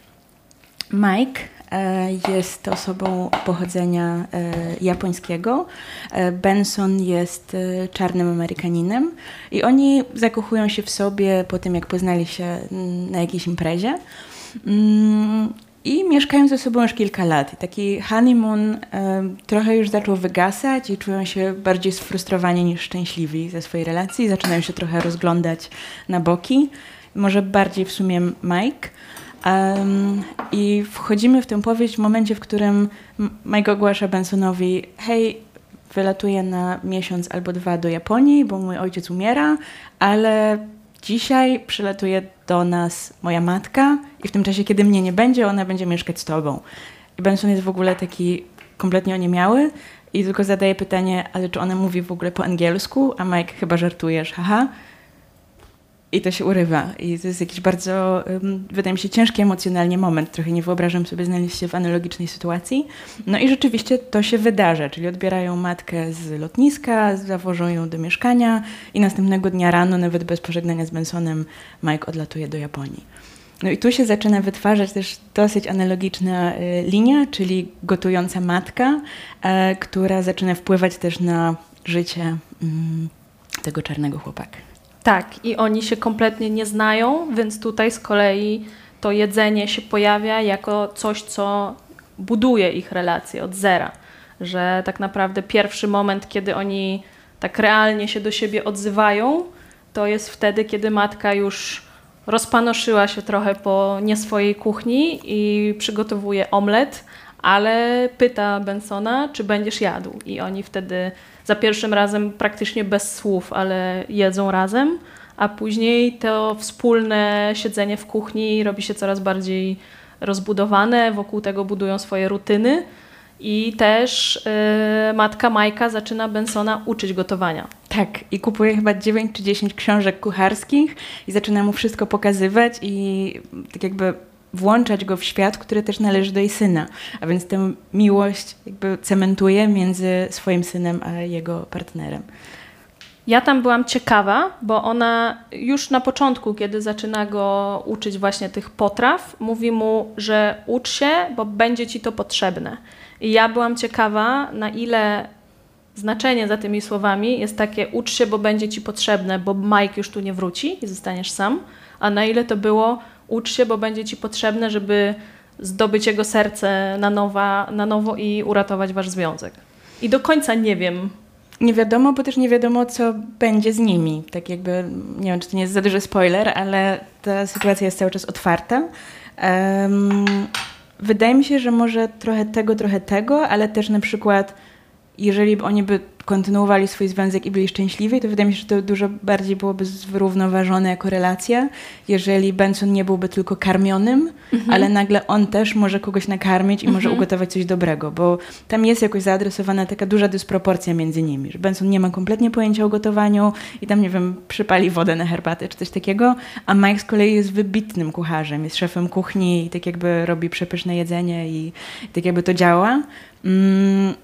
[0.93, 5.67] Mike e, jest osobą pochodzenia e, japońskiego.
[6.13, 9.13] E, Benson jest e, czarnym Amerykaninem
[9.51, 13.99] i oni zakochują się w sobie po tym, jak poznali się mm, na jakiejś imprezie.
[15.85, 17.53] I mieszkają ze sobą już kilka lat.
[17.53, 18.79] I taki honeymoon
[19.47, 24.29] trochę już zaczął wygasać i czują się bardziej sfrustrowani niż szczęśliwi ze swojej relacji.
[24.29, 25.71] Zaczynają się trochę rozglądać
[26.09, 26.71] na boki.
[27.15, 28.89] Może bardziej w sumie Mike.
[29.45, 32.89] Em, I wchodzimy w tę powieść w momencie, w którym
[33.45, 35.41] Mike ogłasza Bensonowi: Hej,
[35.95, 39.59] wylatuję na miesiąc albo dwa do Japonii, bo mój ojciec umiera,
[39.99, 40.59] ale
[41.03, 45.65] dzisiaj przylatuje do nas moja matka i w tym czasie, kiedy mnie nie będzie, ona
[45.65, 46.61] będzie mieszkać z tobą.
[47.19, 48.45] I Benson jest w ogóle taki
[48.77, 49.71] kompletnie oniemiały
[50.13, 53.15] i tylko zadaje pytanie, ale czy ona mówi w ogóle po angielsku?
[53.19, 54.69] A Mike chyba żartujesz, haha.
[56.13, 56.89] I to się urywa.
[56.99, 58.25] I to jest jakiś bardzo,
[58.71, 60.33] wydaje mi się, ciężki emocjonalnie moment.
[60.33, 62.87] Trochę nie wyobrażam sobie znaleźć się w analogicznej sytuacji.
[63.27, 68.63] No i rzeczywiście to się wydarza, czyli odbierają matkę z lotniska, zawożą ją do mieszkania
[68.95, 71.45] i następnego dnia rano, nawet bez pożegnania z Bensonem,
[71.83, 73.05] Mike odlatuje do Japonii.
[73.63, 79.01] No i tu się zaczyna wytwarzać też dosyć analogiczna y, linia, czyli gotująca matka,
[79.43, 83.09] e, która zaczyna wpływać też na życie mm,
[83.63, 84.70] tego czarnego chłopaka.
[85.03, 88.65] Tak, i oni się kompletnie nie znają, więc tutaj z kolei
[89.01, 91.75] to jedzenie się pojawia jako coś, co
[92.19, 93.93] buduje ich relacje od zera.
[94.41, 97.03] Że tak naprawdę pierwszy moment, kiedy oni
[97.41, 99.45] tak realnie się do siebie odzywają,
[99.93, 101.83] to jest wtedy, kiedy matka już
[102.27, 107.05] rozpanoszyła się trochę po nie swojej kuchni i przygotowuje omlet,
[107.43, 110.19] ale pyta Bensona, czy będziesz jadł.
[110.27, 111.11] I oni wtedy
[111.45, 114.99] za pierwszym razem praktycznie bez słów, ale jedzą razem,
[115.37, 119.77] a później to wspólne siedzenie w kuchni robi się coraz bardziej
[120.21, 122.85] rozbudowane, wokół tego budują swoje rutyny
[123.41, 124.43] I też
[125.07, 127.69] yy, matka Majka zaczyna Bensona uczyć gotowania.
[127.89, 130.97] Tak, i kupuje chyba 9 czy 10 książek kucharskich
[131.29, 133.35] i zaczyna mu wszystko pokazywać i
[133.73, 134.15] tak jakby
[134.55, 136.87] włączać go w świat, który też należy do jej syna.
[137.21, 142.23] A więc tę miłość jakby cementuje między swoim synem a jego partnerem.
[143.27, 148.71] Ja tam byłam ciekawa, bo ona już na początku, kiedy zaczyna go uczyć właśnie tych
[148.71, 152.77] potraw, mówi mu, że ucz się, bo będzie ci to potrzebne.
[153.21, 155.29] I ja byłam ciekawa, na ile
[155.95, 160.11] znaczenie za tymi słowami jest takie ucz się, bo będzie ci potrzebne, bo Mike już
[160.11, 161.61] tu nie wróci i zostaniesz sam,
[162.01, 162.99] a na ile to było
[163.31, 165.15] ucz się, bo będzie ci potrzebne, żeby
[165.59, 169.55] zdobyć jego serce na, nowa, na nowo i uratować wasz związek.
[170.03, 171.11] I do końca nie wiem,
[171.61, 174.23] nie wiadomo, bo też nie wiadomo, co będzie z nimi.
[174.31, 174.85] Tak jakby,
[175.19, 178.25] nie wiem, czy to nie jest za duży spoiler, ale ta sytuacja jest cały czas
[178.25, 178.83] otwarta.
[179.43, 180.27] Um,
[180.99, 184.55] wydaje mi się, że może trochę tego, trochę tego, ale też na przykład,
[185.19, 188.83] jeżeli oni by kontynuowali swój związek i byli szczęśliwi, to wydaje mi się, że to
[188.83, 191.69] dużo bardziej byłoby zrównoważone jako relacja,
[192.09, 194.71] jeżeli Benson nie byłby tylko karmionym, mhm.
[194.71, 196.95] ale nagle on też może kogoś nakarmić i mhm.
[196.95, 198.39] może ugotować coś dobrego, bo
[198.69, 202.85] tam jest jakoś zaadresowana taka duża dysproporcja między nimi, że Benson nie ma kompletnie pojęcia
[202.85, 206.35] o gotowaniu i tam, nie wiem, przypali wodę na herbatę czy coś takiego,
[206.67, 210.97] a Mike z kolei jest wybitnym kucharzem, jest szefem kuchni i tak jakby robi przepyszne
[210.97, 211.73] jedzenie i
[212.13, 213.03] tak jakby to działa.
[213.45, 214.15] Mm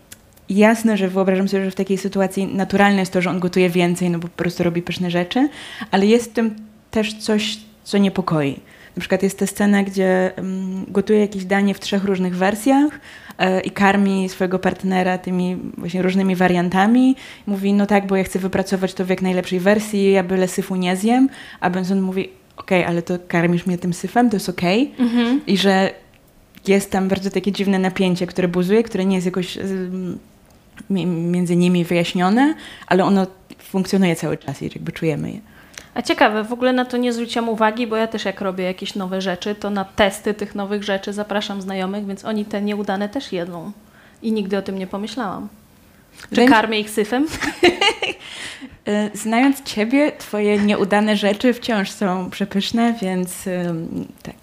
[0.48, 4.10] jasne, że wyobrażam sobie, że w takiej sytuacji naturalne jest to, że on gotuje więcej,
[4.10, 5.48] no bo po prostu robi pyszne rzeczy,
[5.90, 6.56] ale jest w tym
[6.90, 8.60] też coś, co niepokoi.
[8.96, 13.00] Na przykład jest ta scena, gdzie um, gotuje jakieś danie w trzech różnych wersjach
[13.38, 17.16] e, i karmi swojego partnera tymi właśnie różnymi wariantami.
[17.46, 20.76] Mówi, no tak, bo ja chcę wypracować to w jak najlepszej wersji, ja byle syfu
[20.76, 21.28] nie zjem.
[21.60, 24.92] A Benson mówi, okej, okay, ale to karmisz mnie tym syfem, to jest okej.
[24.94, 25.06] Okay.
[25.06, 25.40] Mhm.
[25.46, 25.90] I że
[26.68, 29.58] jest tam bardzo takie dziwne napięcie, które buzuje, które nie jest jakoś
[30.90, 32.54] między nimi wyjaśnione,
[32.86, 33.26] ale ono
[33.58, 35.40] funkcjonuje cały czas i jakby czujemy je.
[35.94, 38.94] A ciekawe, w ogóle na to nie zwróciłam uwagi, bo ja też jak robię jakieś
[38.94, 43.32] nowe rzeczy, to na testy tych nowych rzeczy zapraszam znajomych, więc oni te nieudane też
[43.32, 43.72] jedzą.
[44.22, 45.48] I nigdy o tym nie pomyślałam.
[46.30, 46.50] Czy więc...
[46.50, 47.26] karmię ich syfem?
[48.86, 53.44] E, znając Ciebie, Twoje nieudane rzeczy wciąż są przepyszne, więc
[54.22, 54.36] tak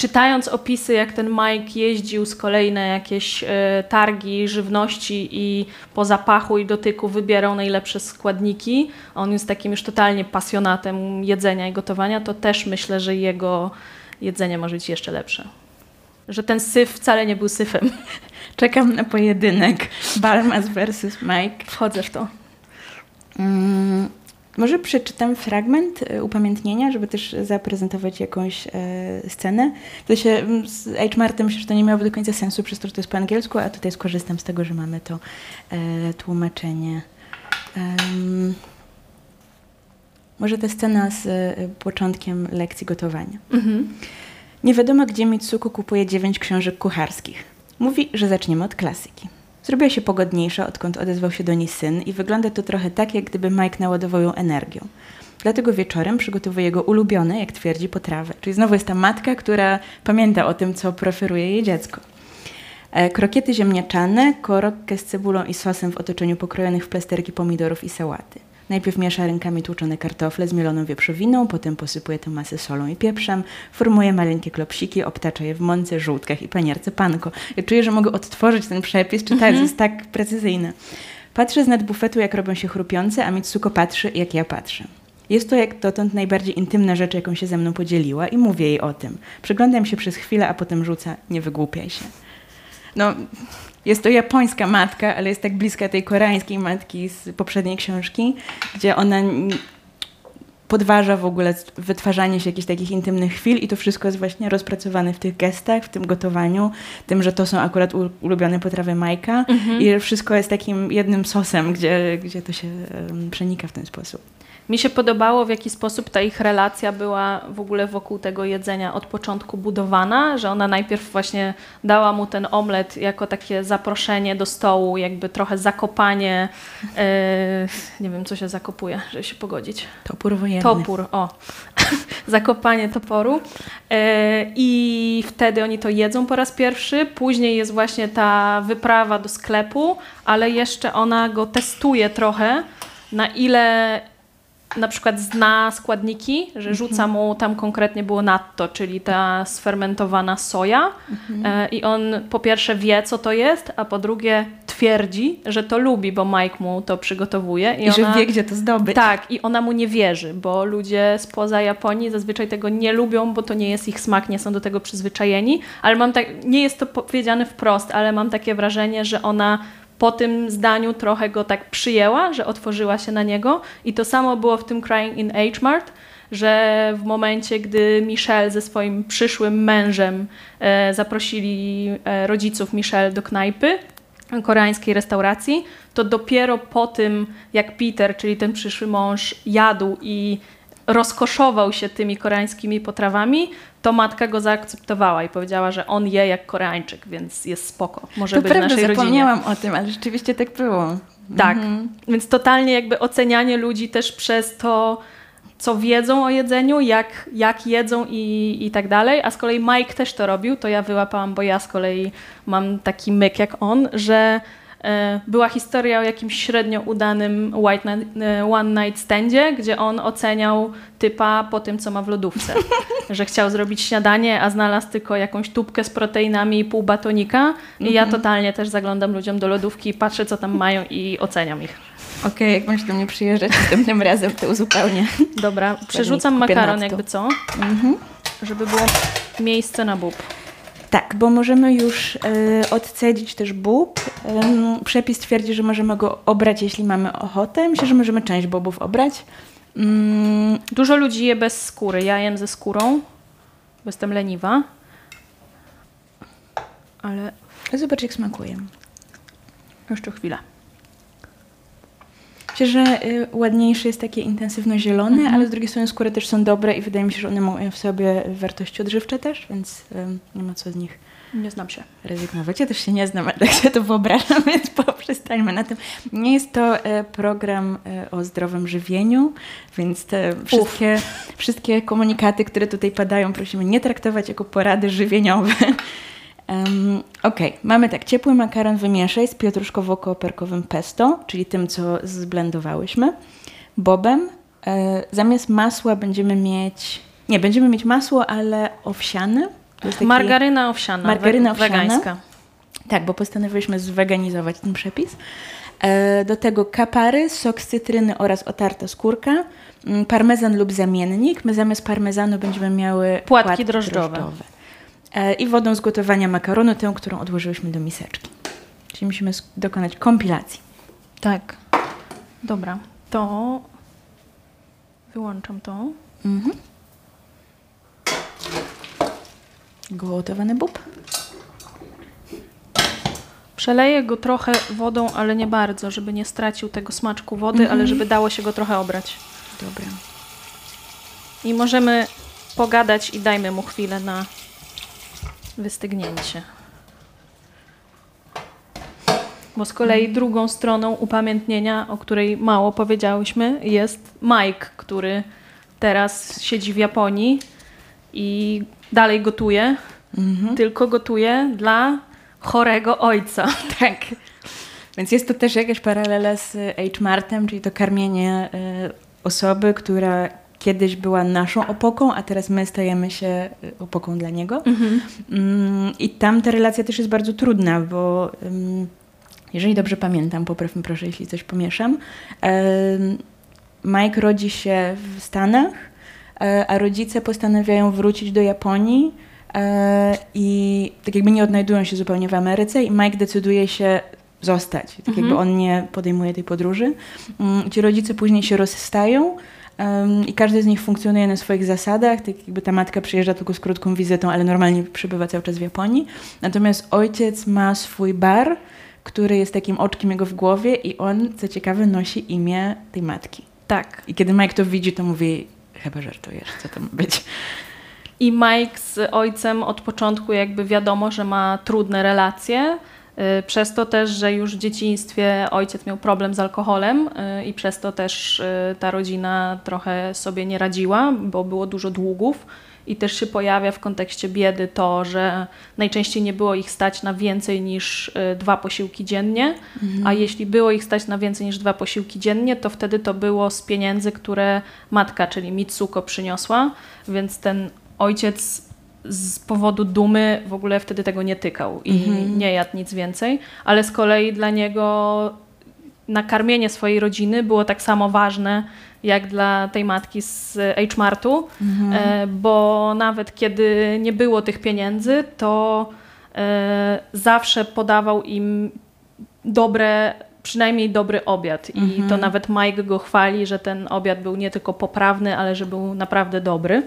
[0.00, 6.04] czytając opisy, jak ten Mike jeździł z kolei na jakieś e, targi żywności i po
[6.04, 12.20] zapachu i dotyku wybierał najlepsze składniki, on jest takim już totalnie pasjonatem jedzenia i gotowania,
[12.20, 13.70] to też myślę, że jego
[14.20, 15.48] jedzenie może być jeszcze lepsze.
[16.28, 17.90] Że ten syf wcale nie był syfem.
[18.56, 21.64] Czekam na pojedynek Balmas versus Mike.
[21.66, 22.26] Wchodzę w to.
[23.38, 24.08] Mm,
[24.60, 28.70] może przeczytam fragment e, upamiętnienia, żeby też zaprezentować jakąś e,
[29.28, 29.72] scenę.
[30.06, 31.04] To się z H.
[31.16, 33.16] Martem myślę, że to nie miałoby do końca sensu, przez to, że to jest po
[33.16, 35.18] angielsku, a tutaj skorzystam z tego, że mamy to
[35.70, 37.02] e, tłumaczenie.
[37.76, 38.54] Um,
[40.38, 43.38] może ta scena z e, początkiem lekcji gotowania.
[43.52, 43.88] Mhm.
[44.64, 47.44] Nie wiadomo, gdzie Mitsuko kupuje dziewięć książek kucharskich.
[47.78, 49.28] Mówi, że zaczniemy od klasyki.
[49.62, 53.24] Zrobiła się pogodniejsza, odkąd odezwał się do niej syn i wygląda to trochę tak, jak
[53.24, 54.86] gdyby Mike naładował ją energią.
[55.42, 58.34] Dlatego wieczorem przygotowuje jego ulubione, jak twierdzi, potrawy.
[58.40, 62.00] Czyli znowu jest ta matka, która pamięta o tym, co preferuje jej dziecko.
[62.92, 67.88] E, krokiety ziemniaczane, korokkę z cebulą i sosem w otoczeniu pokrojonych w plasterki pomidorów i
[67.88, 68.40] sałaty.
[68.70, 73.42] Najpierw miesza rękami tłuczone kartofle z mieloną wieprzowiną, potem posypuje tę masę solą i pieprzem,
[73.72, 77.32] formuje maleńkie klopsiki, obtacza je w mące, żółtkach i panierce panko.
[77.56, 79.62] Ja czuję, że mogę odtworzyć ten przepis, czytając, mhm.
[79.62, 80.72] jest tak precyzyjny.
[81.34, 84.84] Patrzę z nad bufetu, jak robią się chrupiące, a Mitsuko patrzy, jak ja patrzę.
[85.30, 88.80] Jest to jak dotąd najbardziej intymna rzecz, jaką się ze mną podzieliła i mówię jej
[88.80, 89.18] o tym.
[89.42, 92.04] Przyglądam się przez chwilę, a potem rzuca, nie wygłupiaj się.
[92.96, 93.14] No,
[93.84, 98.36] jest to japońska matka, ale jest tak bliska tej koreańskiej matki z poprzedniej książki,
[98.74, 99.22] gdzie ona
[100.70, 105.12] podważa w ogóle wytwarzanie się jakichś takich intymnych chwil i to wszystko jest właśnie rozpracowane
[105.12, 106.70] w tych gestach, w tym gotowaniu,
[107.06, 109.80] tym, że to są akurat ulubione potrawy Majka mhm.
[109.80, 112.68] i wszystko jest takim jednym sosem, gdzie, gdzie to się
[113.08, 114.20] um, przenika w ten sposób.
[114.70, 118.94] Mi się podobało, w jaki sposób ta ich relacja była w ogóle wokół tego jedzenia
[118.94, 121.54] od początku budowana, że ona najpierw właśnie
[121.84, 126.48] dała mu ten omlet jako takie zaproszenie do stołu, jakby trochę zakopanie,
[126.82, 126.92] yy,
[128.00, 129.86] nie wiem, co się zakopuje, żeby się pogodzić.
[130.04, 130.62] Topór wojenny.
[130.62, 131.28] Topór, o.
[132.26, 133.40] zakopanie toporu.
[133.90, 133.96] Yy,
[134.56, 137.06] I wtedy oni to jedzą po raz pierwszy.
[137.06, 142.62] Później jest właśnie ta wyprawa do sklepu, ale jeszcze ona go testuje trochę,
[143.12, 144.00] na ile
[144.76, 150.90] na przykład zna składniki, że rzuca mu tam konkretnie było natto, czyli ta sfermentowana soja
[151.44, 155.78] e, i on po pierwsze wie, co to jest, a po drugie twierdzi, że to
[155.78, 157.74] lubi, bo Mike mu to przygotowuje.
[157.74, 158.94] I, I że wie, gdzie to zdobyć.
[158.94, 163.42] Tak, i ona mu nie wierzy, bo ludzie spoza Japonii zazwyczaj tego nie lubią, bo
[163.42, 166.78] to nie jest ich smak, nie są do tego przyzwyczajeni, ale mam tak, nie jest
[166.78, 169.58] to powiedziane wprost, ale mam takie wrażenie, że ona
[170.00, 173.60] po tym zdaniu trochę go tak przyjęła, że otworzyła się na niego.
[173.84, 175.92] I to samo było w tym Crying in H-Mart,
[176.32, 180.26] że w momencie, gdy Michelle ze swoim przyszłym mężem
[180.60, 183.78] e, zaprosili e, rodziców Michelle do knajpy,
[184.42, 190.38] koreańskiej restauracji, to dopiero po tym, jak Peter, czyli ten przyszły mąż, jadł i
[190.92, 193.50] rozkoszował się tymi koreańskimi potrawami,
[193.82, 198.08] to matka go zaakceptowała i powiedziała, że on je jak Koreańczyk, więc jest spoko.
[198.16, 199.52] Może to być prawda, w naszej zapomniałam rodzinie.
[199.52, 200.96] o tym, ale rzeczywiście tak było.
[201.36, 201.88] Tak, mhm.
[202.08, 205.00] więc totalnie jakby ocenianie ludzi też przez to,
[205.58, 209.20] co wiedzą o jedzeniu, jak, jak jedzą i, i tak dalej.
[209.24, 212.12] A z kolei Mike też to robił, to ja wyłapałam, bo ja z kolei
[212.46, 214.40] mam taki myk jak on, że
[215.26, 220.72] była historia o jakimś średnio udanym white night, e, one night standzie, gdzie on oceniał
[220.98, 222.54] typa po tym, co ma w lodówce.
[223.10, 227.54] że chciał zrobić śniadanie, a znalazł tylko jakąś tubkę z proteinami i pół batonika.
[227.80, 228.10] I ja mhm.
[228.10, 231.78] totalnie też zaglądam ludziom do lodówki, patrzę, co tam mają i oceniam ich.
[232.20, 235.06] Okej, okay, jak będziesz do mnie przyjeżdżać następnym razem, to uzupełnię.
[235.42, 237.28] Dobra, przerzucam makaron jakby co,
[237.62, 237.96] mhm.
[238.42, 238.82] żeby było
[239.40, 240.39] miejsce na bób.
[240.90, 242.18] Tak, bo możemy już y,
[242.70, 244.00] odcedzić też bób.
[244.80, 247.68] Y, przepis twierdzi, że możemy go obrać, jeśli mamy ochotę.
[247.68, 249.24] Myślę, że możemy część bobów obrać.
[249.76, 250.58] Mm.
[250.72, 252.02] Dużo ludzi je bez skóry.
[252.02, 253.00] Ja jem ze skórą,
[253.84, 254.62] bo jestem leniwa.
[257.02, 257.32] Ale...
[257.74, 258.56] Zobacz, jak smakuje.
[259.90, 260.38] Jeszcze chwilę.
[262.60, 265.34] Myślę, że y, ładniejszy jest takie intensywno-zielony, mhm.
[265.34, 267.70] ale z drugiej strony skóry też są dobre i wydaje mi się, że one mają
[267.70, 269.84] w sobie wartości odżywcze też, więc y,
[270.34, 270.98] nie ma co z nich
[271.34, 271.82] nie znam się.
[272.04, 272.60] Rezygnować.
[272.60, 275.76] Ja też się nie znam, ale tak się to wyobrażam, więc poprzestańmy na tym.
[276.12, 277.78] Nie jest to y, program
[278.10, 279.32] o zdrowym żywieniu,
[279.78, 280.98] więc te wszystkie,
[281.36, 285.54] wszystkie komunikaty, które tutaj padają, prosimy nie traktować jako porady żywieniowe.
[286.50, 293.12] Um, ok, mamy tak, ciepły makaron wymieszaj z pietruszkowo-koperkowym pesto, czyli tym, co zblendowałyśmy,
[293.76, 294.28] bobem.
[294.66, 299.48] E, zamiast masła będziemy mieć, nie, będziemy mieć masło, ale owsiane.
[299.80, 301.68] Taki, margaryna owsiana, margaryna owsiana.
[301.68, 302.16] wegańska.
[302.88, 305.16] Tak, bo postanowiliśmy zweganizować ten przepis.
[305.80, 309.44] E, do tego kapary, sok z cytryny oraz otarta skórka,
[309.86, 311.44] mm, parmezan lub zamiennik.
[311.44, 314.08] My zamiast parmezanu będziemy miały płatki, płatki drożdżowe.
[314.08, 314.49] drożdżowe.
[315.12, 318.30] E, i wodą z gotowania makaronu, tę, którą odłożyłyśmy do miseczki.
[318.88, 320.60] Czyli musimy dokonać kompilacji.
[321.20, 321.56] Tak.
[322.42, 322.78] Dobra.
[323.10, 323.60] To
[325.14, 325.86] wyłączam to.
[326.24, 326.56] Mhm.
[329.90, 330.78] Gotowany bób.
[333.56, 337.78] Przeleję go trochę wodą, ale nie bardzo, żeby nie stracił tego smaczku wody, mhm.
[337.78, 339.16] ale żeby dało się go trochę obrać.
[339.60, 339.84] Dobra.
[341.44, 342.06] I możemy
[342.56, 344.24] pogadać i dajmy mu chwilę na
[345.58, 346.42] wystygnięcie.
[349.56, 350.14] Bo z kolei mhm.
[350.14, 355.22] drugą stroną upamiętnienia, o której mało powiedziałyśmy, jest Mike, który
[355.80, 357.40] teraz siedzi w Japonii
[358.12, 359.76] i dalej gotuje,
[360.18, 360.56] mhm.
[360.56, 361.98] tylko gotuje dla
[362.40, 363.48] chorego ojca.
[363.80, 363.96] Tak.
[364.96, 368.92] Więc jest to też jakaś paralela z H-Martem, czyli to karmienie y,
[369.24, 370.28] osoby, która
[370.60, 374.62] kiedyś była naszą opoką, a teraz my stajemy się y, opoką dla niego.
[374.64, 375.00] Mhm.
[375.30, 378.32] Mm, I tam ta relacja też jest bardzo trudna, bo
[379.52, 381.98] jeżeli dobrze pamiętam, popraw mi proszę, jeśli coś pomieszam,
[383.84, 385.72] Mike rodzi się w Stanach,
[386.40, 389.14] e, a rodzice postanawiają wrócić do Japonii
[389.54, 394.00] e, i tak jakby nie odnajdują się zupełnie w Ameryce i Mike decyduje się
[394.40, 394.96] zostać.
[394.96, 395.26] Tak mhm.
[395.26, 396.94] jakby on nie podejmuje tej podróży.
[397.40, 399.36] Mm, ci rodzice później się rozstają,
[400.26, 402.20] i każdy z nich funkcjonuje na swoich zasadach.
[402.20, 405.60] Tak jakby ta matka przyjeżdża tylko z krótką wizytą, ale normalnie przebywa cały czas w
[405.60, 406.06] Japonii.
[406.42, 408.56] Natomiast ojciec ma swój bar,
[409.04, 413.44] który jest takim oczkiem jego w głowie i on, co ciekawe, nosi imię tej matki.
[413.66, 414.02] Tak.
[414.06, 417.24] I kiedy Mike to widzi, to mówi, chyba żartujesz, co to ma być.
[418.20, 422.78] I Mike z ojcem od początku jakby wiadomo, że ma trudne relacje,
[423.46, 427.80] przez to też, że już w dzieciństwie ojciec miał problem z alkoholem y, i przez
[427.80, 428.44] to też y,
[428.78, 432.46] ta rodzina trochę sobie nie radziła, bo było dużo długów
[432.86, 435.46] i też się pojawia w kontekście biedy to, że
[435.78, 440.06] najczęściej nie było ich stać na więcej niż y, dwa posiłki dziennie, mhm.
[440.06, 443.50] a jeśli było ich stać na więcej niż dwa posiłki dziennie, to wtedy to było
[443.50, 446.70] z pieniędzy, które matka, czyli Mitsuko przyniosła,
[447.08, 448.69] więc ten ojciec
[449.04, 452.38] z powodu dumy w ogóle wtedy tego nie tykał i mhm.
[452.38, 455.34] nie jadł nic więcej, ale z kolei dla niego
[456.08, 458.64] nakarmienie swojej rodziny było tak samo ważne
[459.02, 461.92] jak dla tej matki z H-Martu, mhm.
[461.92, 465.88] E, bo nawet kiedy nie było tych pieniędzy, to
[466.34, 468.70] e, zawsze podawał im
[469.44, 471.70] dobre, przynajmniej dobry obiad.
[471.70, 472.08] I mhm.
[472.08, 475.94] to nawet Mike go chwali, że ten obiad był nie tylko poprawny, ale że był
[475.94, 476.82] naprawdę dobry.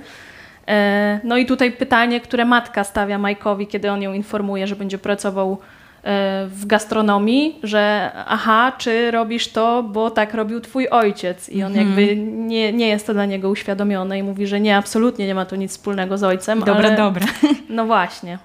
[0.67, 4.97] E, no i tutaj pytanie, które matka stawia Majkowi, kiedy on ją informuje, że będzie
[4.97, 5.51] pracował
[6.03, 11.49] e, w gastronomii, że aha, czy robisz to, bo tak robił twój ojciec.
[11.49, 12.47] I on jakby mhm.
[12.47, 15.55] nie, nie jest to dla niego uświadomione i mówi, że nie, absolutnie nie ma to
[15.55, 16.59] nic wspólnego z ojcem.
[16.59, 16.97] Dobre, ale...
[16.97, 17.25] dobre.
[17.69, 18.37] No właśnie.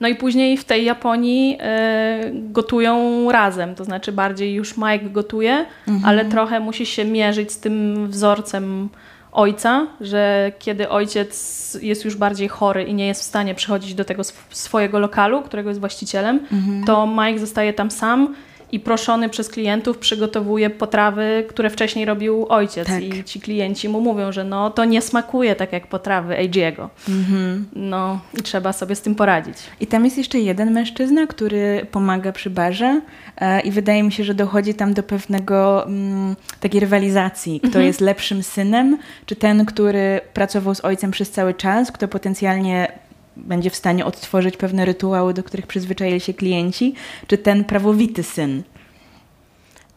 [0.00, 5.66] No i później w tej Japonii y, gotują razem, to znaczy bardziej już Mike gotuje,
[5.88, 6.04] mhm.
[6.04, 8.88] ale trochę musi się mierzyć z tym wzorcem
[9.32, 14.04] ojca, że kiedy ojciec jest już bardziej chory i nie jest w stanie przychodzić do
[14.04, 16.84] tego swojego lokalu, którego jest właścicielem, mhm.
[16.84, 18.34] to Mike zostaje tam sam
[18.72, 22.86] i proszony przez klientów przygotowuje potrawy, które wcześniej robił ojciec.
[22.86, 23.02] Tak.
[23.02, 26.90] I ci klienci mu mówią, że no to nie smakuje tak jak potrawy Ajiego.
[27.08, 27.66] Mhm.
[27.72, 29.56] No i trzeba sobie z tym poradzić.
[29.80, 33.00] I tam jest jeszcze jeden mężczyzna, który pomaga przy barze
[33.36, 37.60] e, i wydaje mi się, że dochodzi tam do pewnego mm, takiej rywalizacji.
[37.60, 37.86] Kto mhm.
[37.86, 43.01] jest lepszym synem, czy ten, który pracował z ojcem przez cały czas, kto potencjalnie
[43.36, 46.94] będzie w stanie odtworzyć pewne rytuały, do których przyzwyczaili się klienci,
[47.26, 48.62] czy ten prawowity syn.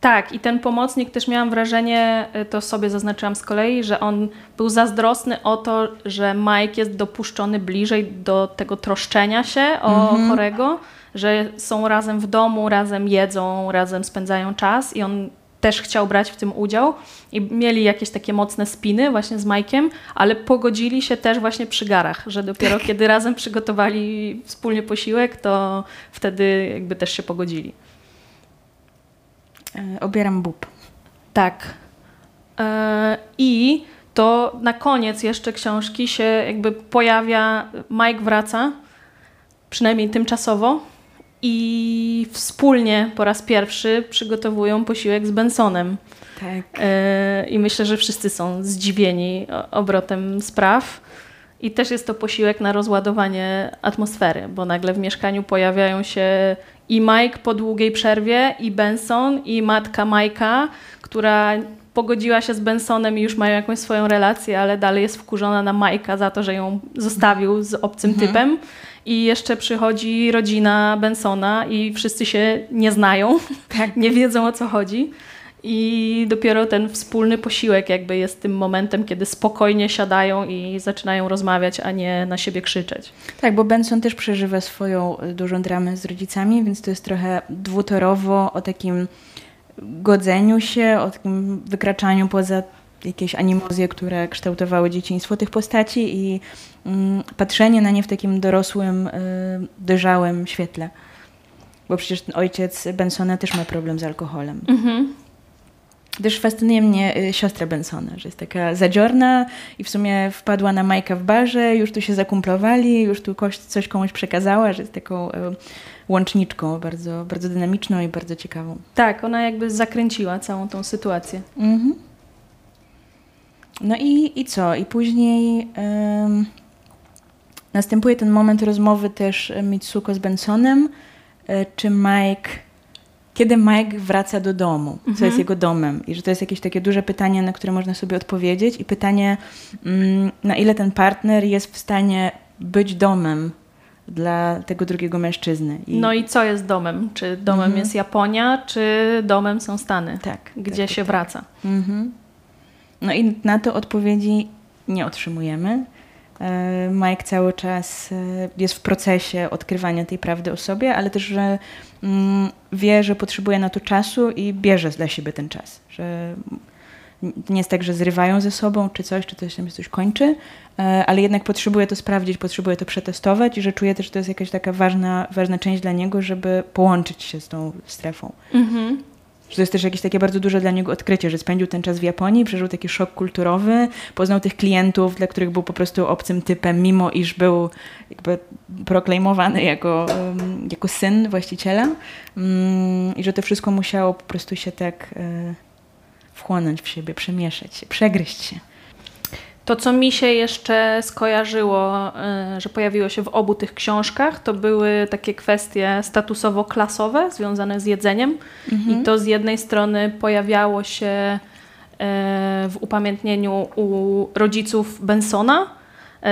[0.01, 4.29] Tak, i ten pomocnik też miałam wrażenie, y, to sobie zaznaczyłam z kolei, że on
[4.57, 10.29] był zazdrosny o to, że Mike jest dopuszczony bliżej do tego troszczenia się o mhm.
[10.29, 10.79] chorego,
[11.15, 15.29] że są razem w domu, razem jedzą, razem spędzają czas i on
[15.66, 16.93] też chciał brać w tym udział
[17.32, 21.86] i mieli jakieś takie mocne spiny właśnie z Majkiem, ale pogodzili się też właśnie przy
[21.86, 27.74] garach, że dopiero kiedy razem przygotowali wspólnie posiłek, to wtedy jakby też się pogodzili.
[29.76, 30.66] E, obieram bób.
[31.34, 31.74] Tak.
[32.59, 38.72] E, I to na koniec jeszcze książki się jakby pojawia, Mike wraca,
[39.70, 40.82] przynajmniej tymczowo,
[41.47, 45.97] i wspólnie po raz pierwszy przygotowują posiłek z Bensonem.
[46.39, 46.79] Tak.
[46.79, 51.01] E, I myślę, że wszyscy są zdziwieni obrotem spraw.
[51.61, 56.55] I też jest to posiłek na rozładowanie atmosfery, bo nagle w mieszkaniu pojawiają się
[56.89, 60.67] i Mike po długiej przerwie, i Benson, i matka Majka,
[61.01, 61.53] która
[61.93, 65.73] pogodziła się z Bensonem i już mają jakąś swoją relację, ale dalej jest wkurzona na
[65.73, 68.27] Majka za to, że ją zostawił z obcym mhm.
[68.27, 68.57] typem
[69.06, 73.39] i jeszcze przychodzi rodzina Bensona i wszyscy się nie znają,
[73.78, 73.95] tak.
[73.95, 75.12] nie wiedzą o co chodzi.
[75.68, 81.80] I dopiero ten wspólny posiłek jakby jest tym momentem, kiedy spokojnie siadają i zaczynają rozmawiać,
[81.80, 83.14] a nie na siebie krzyczeć.
[83.41, 88.53] Tak, bo Benson też przeżywa swoją dużą dramę z rodzicami, więc to jest trochę dwutorowo
[88.53, 89.08] o takim
[89.78, 92.64] godzeniu się, o takim wykraczaniu poza
[93.06, 96.39] jakieś animozje, które kształtowały dzieciństwo tych postaci i
[96.86, 99.12] mm, patrzenie na nie w takim dorosłym, y,
[99.80, 100.89] dojrzałym świetle.
[101.89, 104.62] Bo przecież ojciec Bensona też ma problem z alkoholem.
[104.68, 105.14] Mhm.
[106.24, 109.45] Też fascynuje mnie y, siostra Bensona, że jest taka zadziorna
[109.80, 113.36] i w sumie wpadła na Majka w barze, już tu się zakumplowali, już tu
[113.68, 115.34] coś komuś przekazała, że jest taką y,
[116.10, 118.78] łączniczką bardzo, bardzo dynamiczną i bardzo ciekawą.
[118.95, 121.41] Tak, ona jakby zakręciła całą tą sytuację.
[121.58, 121.95] Mhm.
[123.82, 124.76] No i, i co?
[124.76, 126.45] I później um,
[127.73, 130.89] następuje ten moment rozmowy też Mitsuko z Bensonem,
[131.47, 132.49] e, czy Mike,
[133.34, 135.26] kiedy Mike wraca do domu, co mhm.
[135.26, 138.17] jest jego domem i że to jest jakieś takie duże pytanie, na które można sobie
[138.17, 139.38] odpowiedzieć i pytanie,
[139.86, 143.51] um, na ile ten partner jest w stanie być domem
[144.07, 145.80] dla tego drugiego mężczyzny.
[145.88, 145.99] I...
[145.99, 147.09] No i co jest domem?
[147.13, 147.80] Czy domem mhm.
[147.80, 148.82] jest Japonia, czy
[149.23, 150.19] domem są Stany?
[150.21, 150.51] Tak.
[150.57, 151.07] Gdzie tak, się tak.
[151.07, 151.43] wraca?
[151.65, 152.11] Mhm.
[153.01, 154.47] No i na to odpowiedzi
[154.87, 155.85] nie otrzymujemy.
[156.41, 161.23] E, Mike cały czas e, jest w procesie odkrywania tej prawdy o sobie, ale też,
[161.23, 161.59] że
[162.03, 165.79] mm, wie, że potrzebuje na to czasu i bierze dla siebie ten czas.
[165.89, 166.35] Że
[167.49, 170.35] nie jest tak, że zrywają ze sobą czy coś, czy coś się coś kończy,
[170.79, 174.19] e, ale jednak potrzebuje to sprawdzić, potrzebuje to przetestować i że czuje też, że to
[174.19, 178.33] jest jakaś taka ważna, ważna część dla niego, żeby połączyć się z tą strefą.
[178.53, 179.03] Mhm.
[179.49, 181.99] Że to jest też jakieś takie bardzo duże dla niego odkrycie, że spędził ten czas
[181.99, 186.41] w Japonii, przeżył taki szok kulturowy, poznał tych klientów, dla których był po prostu obcym
[186.41, 187.69] typem, mimo iż był
[188.09, 188.37] jakby
[188.85, 190.05] proklamowany jako,
[190.71, 191.87] jako syn właściciela.
[192.37, 195.53] Mm, I że to wszystko musiało po prostu się tak e,
[196.33, 198.59] wchłonąć w siebie, przemieszać się, przegryźć się.
[199.66, 202.11] To, co mi się jeszcze skojarzyło,
[202.57, 207.86] y, że pojawiło się w obu tych książkach, to były takie kwestie statusowo-klasowe związane z
[207.86, 208.38] jedzeniem.
[208.72, 209.01] Mhm.
[209.01, 211.39] I to z jednej strony pojawiało się
[211.93, 211.97] y,
[212.70, 215.68] w upamiętnieniu u rodziców Bensona,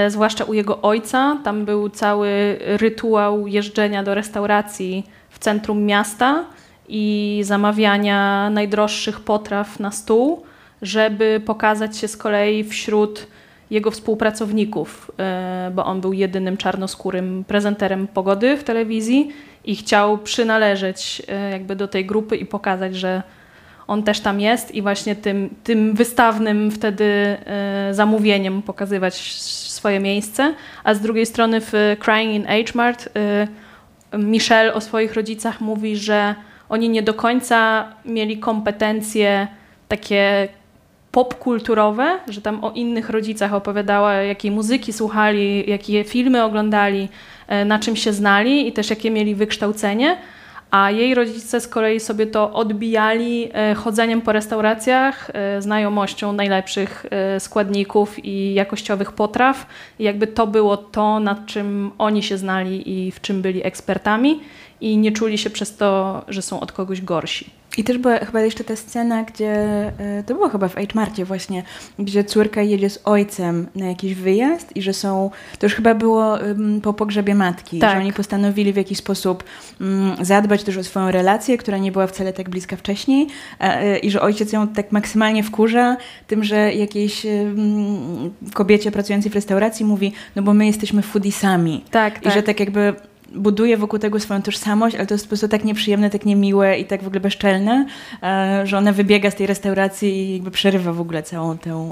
[0.08, 1.38] y, zwłaszcza u jego ojca.
[1.44, 6.46] Tam był cały rytuał jeżdżenia do restauracji w centrum miasta
[6.88, 10.46] i zamawiania najdroższych potraw na stół
[10.84, 13.28] żeby pokazać się z kolei wśród
[13.70, 19.32] jego współpracowników, e, bo on był jedynym czarnoskórym prezenterem pogody w telewizji
[19.66, 23.24] i chciał przynależeć e, jakby do tej grupy i pokazać, że
[23.88, 29.16] on też tam jest i właśnie tym, tym wystawnym wtedy e, zamówieniem pokazywać
[29.70, 30.54] swoje miejsce.
[30.84, 33.10] A z drugiej strony w Crying in H Mart
[34.18, 36.36] Michelle o swoich rodzicach mówi, że
[36.70, 39.48] oni nie do końca mieli kompetencje
[39.88, 40.48] takie
[41.14, 47.10] popkulturowe, że tam o innych rodzicach opowiadała, jakiej muzyki słuchali, jakie filmy oglądali,
[47.48, 50.18] e, na czym się znali i też jakie mieli wykształcenie.
[50.72, 57.06] A jej rodzice z kolei sobie to odbijali e, chodzeniem po restauracjach, e, znajomością najlepszych
[57.40, 59.66] składników i jakościowych potraw.
[60.00, 64.40] I jakby to było to, nad czym oni się znali i w czym byli ekspertami,
[64.82, 67.63] i nie czuli się przez to, że są od kogoś gorsi.
[67.78, 69.52] I też była chyba jeszcze ta scena, gdzie
[70.00, 71.64] e, to było chyba w H-Marcie właśnie,
[72.00, 76.38] gdzie córka jedzie z ojcem na jakiś wyjazd i że są, to już chyba było
[76.84, 77.92] po pogrzebie matki, tak.
[77.92, 79.44] że oni postanowili w jakiś sposób
[79.82, 83.28] mm, zadbać też o swoją relację, która nie była wcale tak bliska wcześniej
[83.60, 85.98] e, i że ojciec ją tak maksymalnie wkurza
[86.28, 87.26] tym, że jakiejś
[88.54, 91.84] kobiecie pracującej w restauracji mówi, no bo my jesteśmy foodisami.
[91.92, 92.34] Tak, I tak.
[92.34, 92.94] że tak jakby
[93.34, 96.86] buduje wokół tego swoją tożsamość, ale to jest po prostu tak nieprzyjemne, tak niemiłe i
[96.86, 97.86] tak w ogóle bezczelne,
[98.24, 101.92] e, że ona wybiega z tej restauracji i jakby przerywa w ogóle całą tę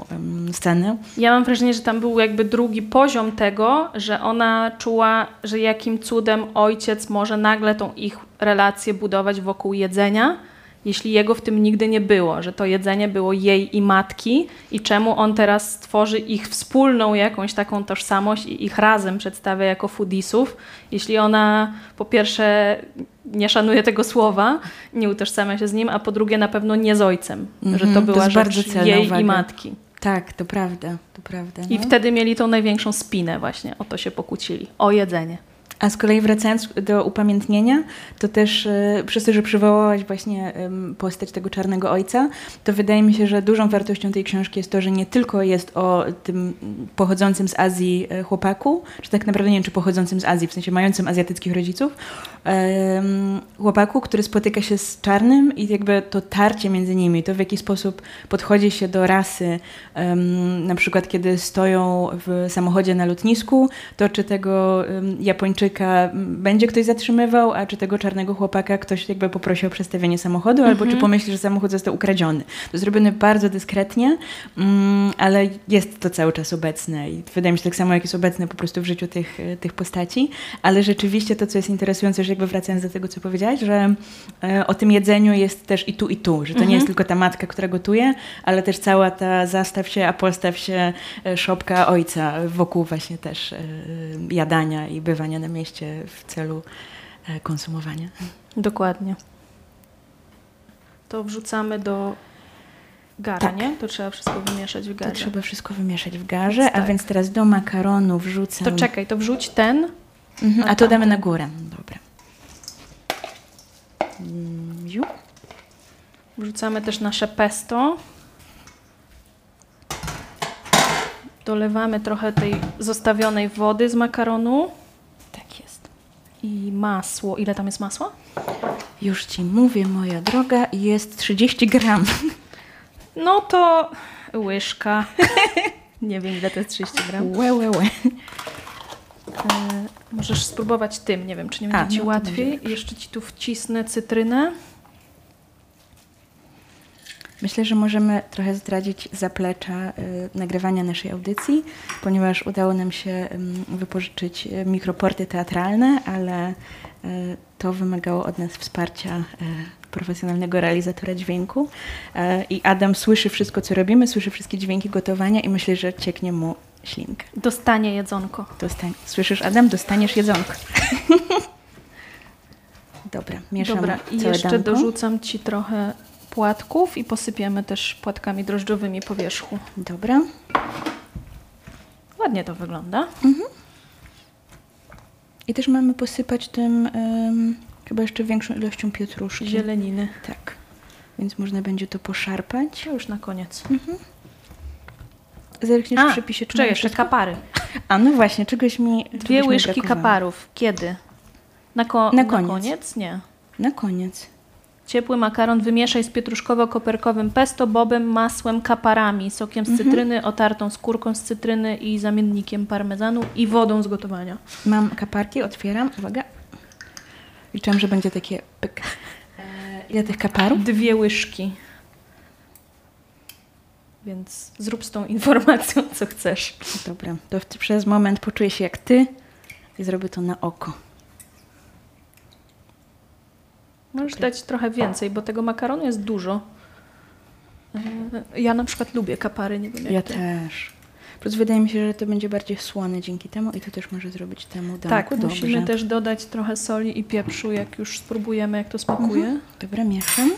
[0.52, 0.96] scenę.
[1.16, 5.98] Ja mam wrażenie, że tam był jakby drugi poziom tego, że ona czuła, że jakim
[5.98, 10.36] cudem ojciec może nagle tą ich relację budować wokół jedzenia,
[10.84, 14.80] jeśli jego w tym nigdy nie było, że to jedzenie było jej i matki i
[14.80, 20.56] czemu on teraz stworzy ich wspólną jakąś taką tożsamość i ich razem przedstawia jako foodisów,
[20.92, 22.76] jeśli ona po pierwsze
[23.24, 24.60] nie szanuje tego słowa,
[24.92, 27.78] nie utożsamia się z nim, a po drugie na pewno nie z ojcem, mm -hmm,
[27.78, 29.20] że to mhm, była to rzecz jej uwaga.
[29.20, 29.72] i matki.
[30.00, 31.62] Tak, to prawda, to prawda.
[31.62, 31.76] No.
[31.76, 35.38] I wtedy mieli tą największą spinę właśnie, o to się pokłócili, o jedzenie.
[35.82, 37.84] A z kolei wracając do upamiętnienia,
[38.18, 40.52] to też y, przez to, że przywołałaś właśnie
[40.90, 42.30] y, postać tego czarnego ojca,
[42.64, 45.76] to wydaje mi się, że dużą wartością tej książki jest to, że nie tylko jest
[45.76, 46.52] o tym
[46.96, 50.52] pochodzącym z Azji y, chłopaku, czy tak naprawdę nie wiem, czy pochodzącym z Azji, w
[50.52, 51.92] sensie mającym azjatyckich rodziców,
[53.58, 57.56] chłopaku, który spotyka się z czarnym i jakby to tarcie między nimi, to w jaki
[57.56, 59.60] sposób podchodzi się do rasy,
[60.64, 64.84] na przykład kiedy stoją w samochodzie na lotnisku, to czy tego
[65.20, 65.71] Japończyka
[66.14, 70.78] będzie ktoś zatrzymywał, a czy tego czarnego chłopaka ktoś jakby poprosił o przestawienie samochodu, albo
[70.78, 71.00] czy mhm.
[71.00, 72.44] pomyśli, że samochód został ukradziony.
[72.72, 74.18] To zrobione bardzo dyskretnie,
[74.58, 78.14] mm, ale jest to cały czas obecne i wydaje mi się tak samo, jak jest
[78.14, 80.30] obecne po prostu w życiu tych, tych postaci,
[80.62, 83.94] ale rzeczywiście to, co jest interesujące, że jakby wracając do tego, co powiedziałaś, że
[84.42, 86.68] e, o tym jedzeniu jest też i tu, i tu, że to mhm.
[86.68, 90.58] nie jest tylko ta matka, która gotuje, ale też cała ta zastaw się, a postaw
[90.58, 90.92] się
[91.26, 93.58] e, szopka ojca wokół właśnie też e,
[94.30, 96.62] jadania i bywania na mieście w celu
[97.42, 98.08] konsumowania.
[98.56, 99.16] Dokładnie.
[101.08, 102.16] To wrzucamy do
[103.18, 103.56] gara, tak.
[103.56, 103.76] nie?
[103.76, 105.12] To trzeba wszystko wymieszać w garze.
[105.12, 106.76] To trzeba wszystko wymieszać w garze, tak.
[106.76, 108.64] a więc teraz do makaronu wrzucam...
[108.64, 109.88] To czekaj, to wrzuć ten,
[110.42, 111.48] mhm, a, a to damy na górę.
[111.78, 111.98] Dobra.
[114.88, 115.02] Ziu.
[116.38, 117.96] Wrzucamy też nasze pesto.
[121.44, 124.81] Dolewamy trochę tej zostawionej wody z makaronu.
[126.42, 127.36] I masło.
[127.36, 128.12] Ile tam jest masła?
[129.02, 132.04] Już ci mówię, moja droga, jest 30 gram.
[133.16, 133.90] No to
[134.34, 135.04] łyżka.
[136.02, 137.36] Nie wiem, ile to jest 30 gram.
[137.36, 137.82] Łe, łe, łe.
[139.28, 142.60] E, możesz spróbować tym, nie wiem, czy nie będzie A, Ci no łatwiej.
[142.68, 144.52] Jeszcze Ci tu wcisnę cytrynę.
[147.42, 149.92] Myślę, że możemy trochę zdradzić zaplecza y,
[150.34, 151.64] nagrywania naszej audycji,
[152.02, 153.28] ponieważ udało nam się
[153.68, 156.54] wypożyczyć y, mikroporty teatralne, ale y,
[157.58, 159.24] to wymagało od nas wsparcia
[159.90, 161.68] profesjonalnego realizatora dźwięku
[162.50, 166.54] i Adam słyszy wszystko, co robimy, słyszy wszystkie dźwięki gotowania i myśli, że cieknie mu
[166.84, 167.24] ślinka.
[167.36, 168.46] Dostanie jedzonko.
[168.60, 168.92] Dostań.
[169.06, 169.68] Słyszysz, Adam?
[169.68, 170.52] Dostaniesz jedzonko.
[173.12, 174.70] Dobra, mieszam Dobra, i jeszcze danko.
[174.70, 175.92] dorzucam Ci trochę
[176.32, 179.58] płatków i posypiemy też płatkami drożdżowymi po wierzchu.
[179.76, 180.20] Dobra.
[182.18, 183.06] Ładnie to wygląda.
[185.48, 187.56] I też mamy posypać tym em,
[187.88, 189.46] chyba jeszcze większą ilością pietruszki.
[189.46, 190.08] Zieleniny.
[190.26, 190.54] Tak.
[191.18, 192.84] Więc można będzie to poszarpać.
[192.84, 193.62] To już na koniec.
[195.62, 197.02] Zerkniesz A, w przepisie, czy jeszcze wszystko?
[197.04, 197.36] kapary.
[197.88, 199.96] A no właśnie, czegoś mi Dwie czegoś mi łyżki brakowało.
[200.02, 200.48] kaparów.
[200.54, 200.96] Kiedy?
[201.74, 202.48] Na, ko- Na na koniec.
[202.50, 202.96] koniec?
[202.96, 203.20] Nie.
[203.58, 204.26] Na koniec.
[204.86, 209.88] Ciepły makaron wymieszaj z pietruszkowo-koperkowym pesto, bobem, masłem, kaparami, sokiem z Mhm.
[209.88, 214.38] cytryny, otartą skórką z cytryny i zamiennikiem parmezanu i wodą z gotowania.
[214.66, 215.90] Mam kaparki, otwieram.
[215.98, 216.24] Uwaga.
[217.54, 218.80] Liczyłam, że będzie takie pyk.
[219.38, 219.42] E,
[219.90, 220.64] ile tych kaparów?
[220.64, 221.52] Dwie łyżki.
[224.06, 226.56] Więc zrób z tą informacją, co chcesz.
[226.86, 229.06] Dobra, to przez moment poczuję się jak ty
[229.78, 230.72] i zrobię to na oko.
[233.94, 236.40] Możesz dać trochę więcej, bo tego makaronu jest dużo.
[237.74, 237.80] Yy,
[238.42, 240.14] Ja na przykład lubię kapary, nie wiem jak Ja ty.
[240.14, 240.72] też.
[241.20, 244.10] Prostu wydaje mi się, że to będzie bardziej słone dzięki temu i to też może
[244.10, 245.26] zrobić temu danku Tak, dobrze.
[245.26, 249.24] musimy też dodać trochę soli i pieprzu, jak już spróbujemy, jak to smakuje.
[249.24, 249.40] Mhm.
[249.60, 250.30] Dobra, mieszam.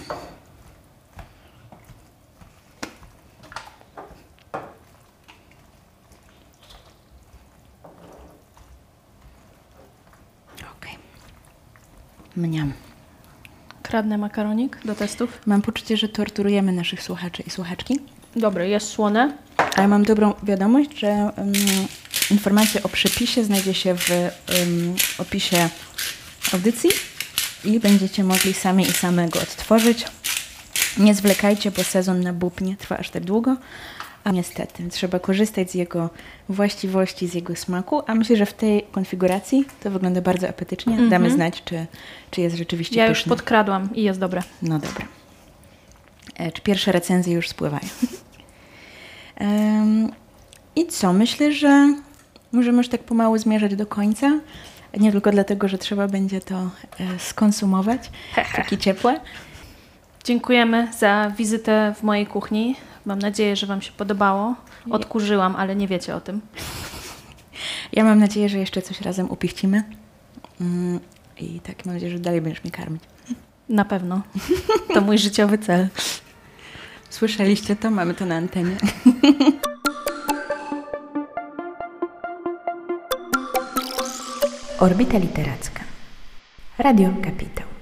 [10.78, 10.96] Okej.
[12.36, 12.72] Mniam.
[13.94, 15.40] Kradnę makaronik do testów.
[15.46, 17.98] Mam poczucie, że torturujemy naszych słuchaczy i słuchaczki,
[18.36, 19.36] Dobre, jest słone.
[19.76, 21.52] ale mam dobrą wiadomość, że um,
[22.30, 25.68] informacja o przepisie znajdzie się w um, opisie
[26.52, 26.90] audycji
[27.64, 30.04] i będziecie mogli sami i same go odtworzyć.
[30.98, 33.56] Nie zwlekajcie, bo sezon na bób nie trwa aż tak długo.
[34.24, 36.10] A niestety, trzeba korzystać z jego
[36.48, 40.98] właściwości, z jego smaku, a myślę, że w tej konfiguracji to wygląda bardzo apetycznie.
[41.08, 41.86] Damy znać, czy,
[42.30, 43.30] czy jest rzeczywiście Ja już pyszny.
[43.30, 44.42] podkradłam i jest dobre.
[44.62, 45.06] No dobra.
[46.36, 47.88] E, Czy pierwsze recenzje już spływają?
[49.36, 50.10] Em,
[50.76, 51.12] I co?
[51.12, 51.94] Myślę, że
[52.52, 54.30] możemy już tak pomału zmierzać do końca.
[55.00, 56.70] Nie tylko dlatego, że trzeba będzie to e,
[57.18, 58.10] skonsumować,
[58.56, 59.20] takie ciepłe.
[60.24, 62.76] Dziękujemy za wizytę w mojej kuchni.
[63.06, 64.54] Mam nadzieję, że Wam się podobało.
[64.90, 66.40] Odkurzyłam, ale nie wiecie o tym.
[67.92, 69.82] Ja mam nadzieję, że jeszcze coś razem upichcimy.
[70.60, 71.00] Mm,
[71.40, 73.02] I tak mam nadzieję, że dalej będziesz mnie karmić.
[73.68, 74.22] Na pewno.
[74.94, 75.88] To mój życiowy cel.
[77.10, 77.90] Słyszeliście to?
[77.90, 78.76] Mamy to na antenie.
[84.78, 85.80] Orbita Literacka.
[86.78, 87.73] Radio Kapitał.